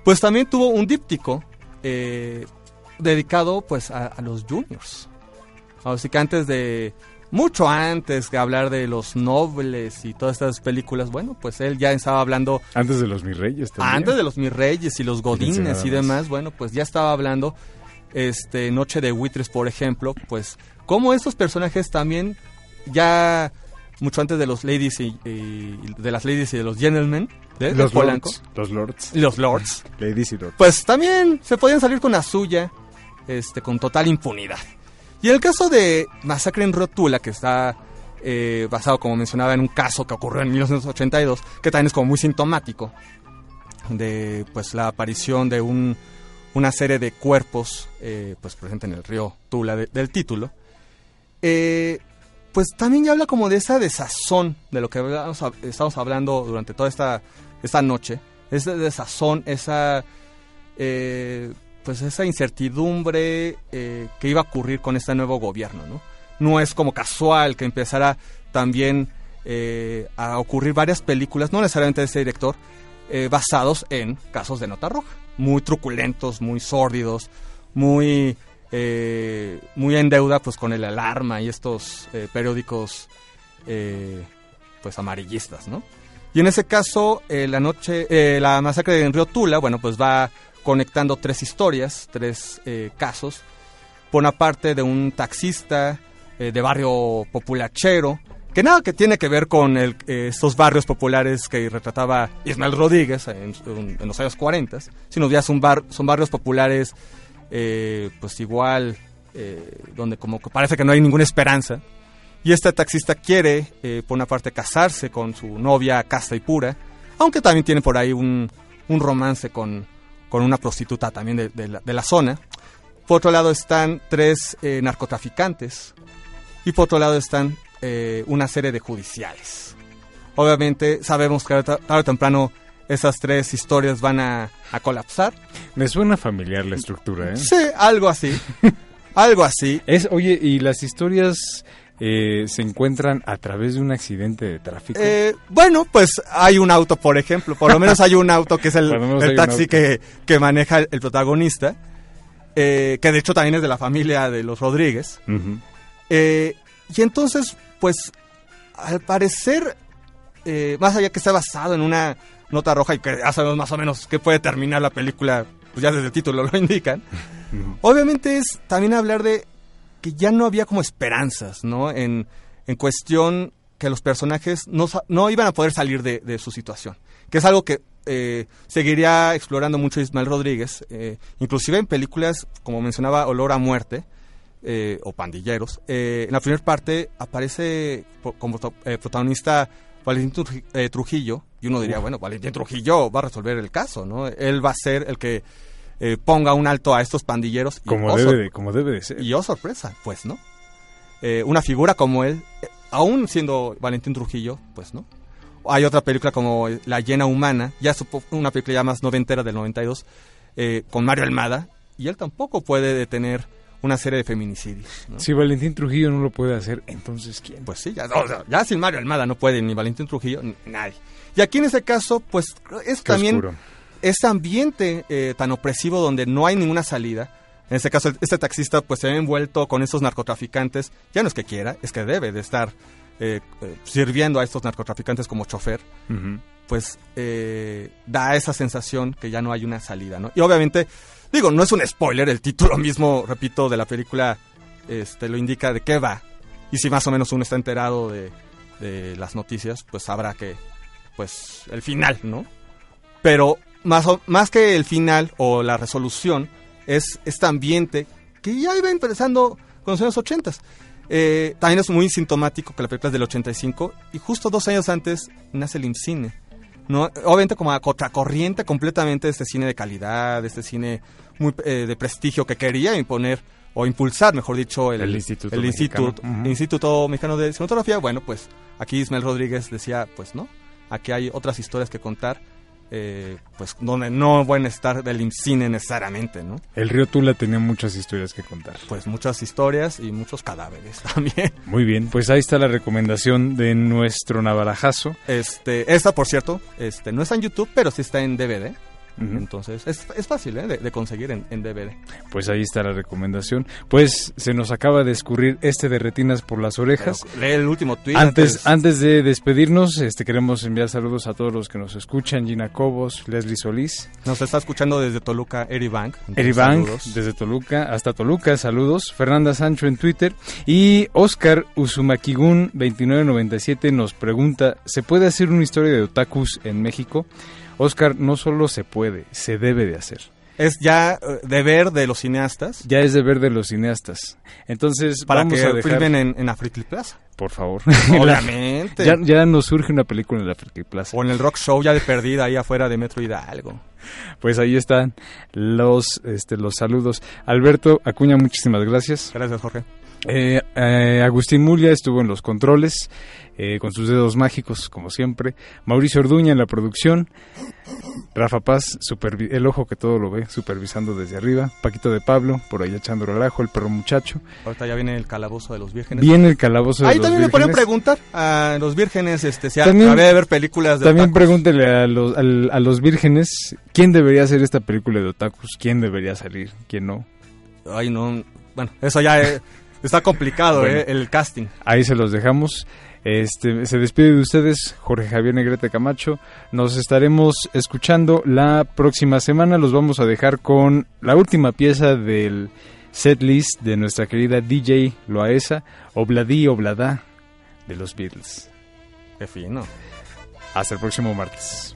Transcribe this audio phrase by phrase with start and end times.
[0.03, 1.41] Pues también tuvo un díptico
[1.82, 2.45] eh,
[2.99, 5.07] dedicado pues a, a los juniors.
[5.86, 6.93] Así que antes de,
[7.32, 11.93] mucho antes de hablar de los nobles y todas estas películas, bueno, pues él ya
[11.93, 13.95] estaba hablando Antes de los mis reyes también.
[13.95, 15.91] antes de los mis reyes y los godines y más.
[15.91, 17.55] demás, bueno, pues ya estaba hablando
[18.13, 22.36] este Noche de Buitres, por ejemplo, pues cómo estos personajes también
[22.88, 23.53] ya
[24.00, 27.28] mucho antes de los ladies y, y de las ladies y de los gentlemen
[27.60, 28.43] de, de los Polanco lords.
[28.56, 29.12] Los lords.
[29.16, 30.56] los lords, Ladies y lords.
[30.58, 32.72] pues también se podían salir con la suya,
[33.28, 34.60] este, con total impunidad.
[35.22, 37.76] Y el caso de Masacre en Rotula, que está
[38.22, 42.06] eh, basado, como mencionaba, en un caso que ocurrió en 1982, que también es como
[42.06, 42.91] muy sintomático
[43.89, 45.95] de pues la aparición de un,
[46.54, 50.52] una serie de cuerpos eh, pues presente en el río Tula de- del título,
[51.41, 52.00] eh,
[52.58, 54.97] pues también ya habla como de esa desazón de lo que
[55.62, 57.22] estamos hablando durante toda esta,
[57.62, 60.03] esta noche, esa desazón, esa
[60.76, 61.53] eh,
[61.84, 66.01] pues esa incertidumbre eh, que iba a ocurrir con este nuevo gobierno, ¿no?
[66.39, 68.18] No es como casual que empezara
[68.51, 69.08] también
[69.45, 72.55] eh, a ocurrir varias películas, no necesariamente de este director,
[73.12, 77.30] eh, basados en casos de nota roja, muy truculentos, muy sórdidos,
[77.76, 78.36] muy
[78.72, 83.07] eh, muy en deuda pues con el alarma y estos eh, periódicos
[83.65, 84.24] eh,
[84.82, 85.84] pues amarillistas, ¿no?
[86.34, 89.99] Y en ese caso, eh, la noche, eh, la masacre en Río Tula, bueno, pues
[89.99, 90.30] va
[90.63, 93.41] conectando tres historias, tres eh, casos.
[94.11, 95.99] Por una parte de un taxista
[96.38, 98.20] de barrio populachero,
[98.53, 103.28] que nada que tiene que ver con el, estos barrios populares que retrataba Ismael Rodríguez
[103.28, 103.55] en-
[103.99, 104.78] en los años 40,
[105.09, 106.93] sino ya son, bar- son barrios populares,
[107.52, 108.98] eh, pues igual,
[109.34, 111.80] eh, donde como que parece que no hay ninguna esperanza.
[112.43, 116.78] Y este taxista quiere, eh, por una parte, casarse con su novia casta y pura,
[117.18, 118.50] aunque también tiene por ahí un,
[118.89, 119.86] romance con,
[120.30, 122.39] con una prostituta también de, la, de la zona.
[123.06, 125.93] Por otro lado están tres narcotraficantes
[126.66, 127.58] y por otro lado están
[128.28, 129.76] una serie de judiciales.
[130.36, 132.52] Obviamente sabemos que tarde o temprano
[132.90, 135.34] esas tres historias van a, a colapsar.
[135.76, 137.38] Me suena familiar la estructura, ¿eh?
[137.38, 138.40] Sí, algo así.
[139.16, 139.82] algo así.
[139.88, 141.66] Es, oye, ¿y las historias
[142.00, 145.00] eh, se encuentran a través de un accidente de tráfico?
[145.04, 147.56] Eh, bueno, pues hay un auto, por ejemplo.
[147.56, 150.88] Por lo menos hay un auto que es el, el taxi que, que maneja el,
[150.92, 151.76] el protagonista.
[152.56, 155.20] eh, que de hecho también es de la familia de los Rodríguez.
[156.10, 156.56] Eh,
[156.96, 158.12] y entonces, pues,
[158.76, 159.76] al parecer,
[160.80, 162.16] más allá que está basado en una
[162.50, 165.84] nota roja y que ya sabemos más o menos que puede terminar la película, pues
[165.84, 167.02] ya desde el título lo indican,
[167.82, 169.45] obviamente es también hablar de
[170.02, 171.91] que ya no había como esperanzas, ¿no?
[171.91, 172.28] En,
[172.68, 176.98] en cuestión que los personajes no, no iban a poder salir de, su situación,
[177.30, 182.82] que es algo que eh, seguiría explorando mucho Ismael Rodríguez, eh, inclusive en películas, como
[182.82, 184.06] mencionaba, Olor a Muerte,
[184.64, 185.82] eh, o Pandilleros.
[185.88, 188.06] Eh, en la primera parte aparece
[188.39, 189.70] como protagonista
[190.08, 194.28] Valentín eh, Trujillo, y uno diría, bueno, Valentín Trujillo va a resolver el caso, ¿no?
[194.28, 195.43] Él va a ser el que
[195.99, 197.82] eh, ponga un alto a estos pandilleros.
[197.84, 199.22] y, Como, oh, debe de, como debe de ser.
[199.22, 200.39] y oh, sorpresa, pues no.
[201.22, 205.03] Eh, una figura como él, eh, aún siendo Valentín Trujillo, pues no.
[205.70, 209.55] Hay otra película como La llena humana, ya supo- una película ya más noventera del
[209.55, 210.05] 92,
[210.55, 213.45] eh, con Mario Almada, y él tampoco puede detener
[213.82, 214.88] una serie de feminicidios.
[215.10, 215.20] ¿no?
[215.20, 217.64] Si Valentín Trujillo no lo puede hacer, entonces ¿quién?
[217.64, 220.56] Pues sí, ya, o sea, ya sin Mario Almada no puede ni Valentín Trujillo, ni
[220.66, 220.96] nadie.
[221.36, 222.56] Y aquí en ese caso, pues
[222.86, 223.56] es Qué también oscuro.
[224.02, 227.34] este ambiente eh, tan opresivo donde no hay ninguna salida.
[227.70, 230.92] En este caso, este taxista pues se ve envuelto con estos narcotraficantes.
[231.14, 232.72] Ya no es que quiera, es que debe de estar
[233.20, 235.82] eh, eh, sirviendo a estos narcotraficantes como chofer.
[236.68, 240.32] Pues eh, da esa sensación que ya no hay una salida, ¿no?
[240.36, 240.88] Y obviamente,
[241.32, 244.38] digo, no es un spoiler, el título mismo, repito, de la película
[244.88, 246.22] este, lo indica de qué va.
[246.72, 248.32] Y si más o menos uno está enterado de,
[249.18, 250.56] las noticias, pues sabrá que,
[251.16, 252.46] pues, el final, ¿no?
[253.24, 256.48] Pero más, o- más que el final o la resolución,
[256.86, 258.06] es este ambiente
[258.42, 260.52] que ya iba empezando con los años 80.
[261.10, 264.90] Eh, también es muy sintomático que la película es del 85 y justo dos años
[264.90, 266.34] antes nace el IMCINE.
[266.88, 267.10] ¿No?
[267.26, 271.02] Obviamente como a contracorriente completamente de este cine de calidad, de este cine
[271.40, 273.40] muy, eh, de prestigio que quería imponer
[273.74, 276.16] o impulsar, mejor dicho, el, El Instituto el Mexicano.
[276.46, 278.00] Instituto Mexicano de Cinematografía.
[278.00, 280.48] Bueno, pues aquí Ismael Rodríguez decía, pues no,
[280.90, 282.42] aquí hay otras historias que contar
[282.92, 286.58] eh, pues donde no pueden estar del cine necesariamente, ¿no?
[286.76, 288.78] El río Tula tenía muchas historias que contar.
[288.88, 291.54] Pues muchas historias y muchos cadáveres también.
[291.66, 295.16] Muy bien, pues ahí está la recomendación de nuestro navarajazo.
[295.28, 298.76] Este, esta por cierto, este, no está en YouTube, pero sí está en DVD.
[299.20, 300.68] Entonces, es, es fácil ¿eh?
[300.68, 301.91] de, conseguir en, en, DVD.
[302.32, 303.65] Pues ahí está la recomendación.
[303.88, 307.26] Pues se nos acaba de escurrir este de retinas por las orejas.
[307.39, 308.15] lee el último tweet.
[308.15, 312.45] Antes, antes, de despedirnos, este queremos enviar saludos a todos los que nos escuchan.
[312.45, 314.09] Gina Cobos, Leslie Solís.
[314.26, 316.15] Nos está escuchando desde Toluca, Eri Bank.
[316.36, 319.13] Eri Bank, desde Toluca hasta Toluca, saludos.
[319.13, 320.34] Fernanda Sancho en Twitter.
[320.65, 327.26] Y Oscar Usumakigun 2997 nos pregunta, ¿se puede hacer una historia de otakus en México?
[327.78, 330.22] Oscar, no solo se puede, se debe de hacer.
[330.58, 332.84] Es ya eh, deber de los cineastas.
[332.88, 334.38] Ya es deber de los cineastas.
[334.68, 335.92] Entonces, para vamos que a dejar...
[335.92, 337.20] filmen en, en Plaza.
[337.36, 337.84] Por favor.
[338.20, 339.06] Obviamente.
[339.06, 341.16] ya, ya, nos surge una película en la Plaza.
[341.16, 343.80] O en el Rock Show ya de perdida ahí afuera de Metro Hidalgo.
[344.40, 345.14] Pues ahí están
[345.54, 347.22] los, este, los saludos.
[347.46, 349.32] Alberto Acuña, muchísimas gracias.
[349.34, 349.84] Gracias, Jorge.
[350.28, 353.09] Eh, eh, Agustín Mulia estuvo en los controles,
[353.57, 355.55] eh, con sus dedos mágicos, como siempre.
[355.86, 357.30] Mauricio Orduña en la producción.
[358.36, 358.99] Rafa Paz,
[359.49, 361.72] el ojo que todo lo ve, supervisando desde arriba.
[361.82, 364.41] Paquito de Pablo, por ahí echando relajo, el perro muchacho.
[364.65, 366.24] Ahorita ya viene el calabozo de los vírgenes.
[366.24, 367.68] Viene el calabozo de ahí los también vírgenes.
[367.68, 371.39] me pueden preguntar a los vírgenes este, si también, de ver películas de También otakus.
[371.39, 375.99] pregúntele a los, a, a los vírgenes quién debería hacer esta película de otakus, quién
[376.01, 377.26] debería salir, quién no.
[377.89, 378.43] Ay, no.
[378.76, 379.61] Bueno, eso ya es,
[380.04, 380.98] está complicado, Bueno.
[380.98, 381.68] eh, el casting.
[381.86, 382.88] Ahí se los dejamos.
[383.24, 386.39] Este, se despide de ustedes Jorge Javier Negrete Camacho.
[386.72, 389.78] Nos estaremos escuchando la próxima semana.
[389.78, 392.70] Los vamos a dejar con la última pieza del
[393.12, 395.84] set list de nuestra querida DJ Loaesa,
[396.14, 397.24] Obladí Oblada
[397.88, 398.70] de los Beatles.
[399.39, 399.86] Qué fino.
[400.74, 401.95] Hasta el próximo martes.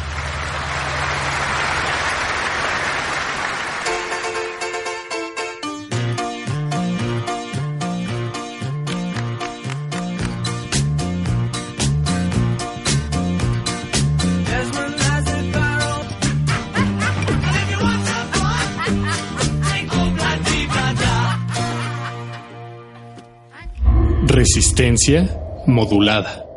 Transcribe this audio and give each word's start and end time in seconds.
Resistencia 24.31 25.27
modulada. 25.67 26.50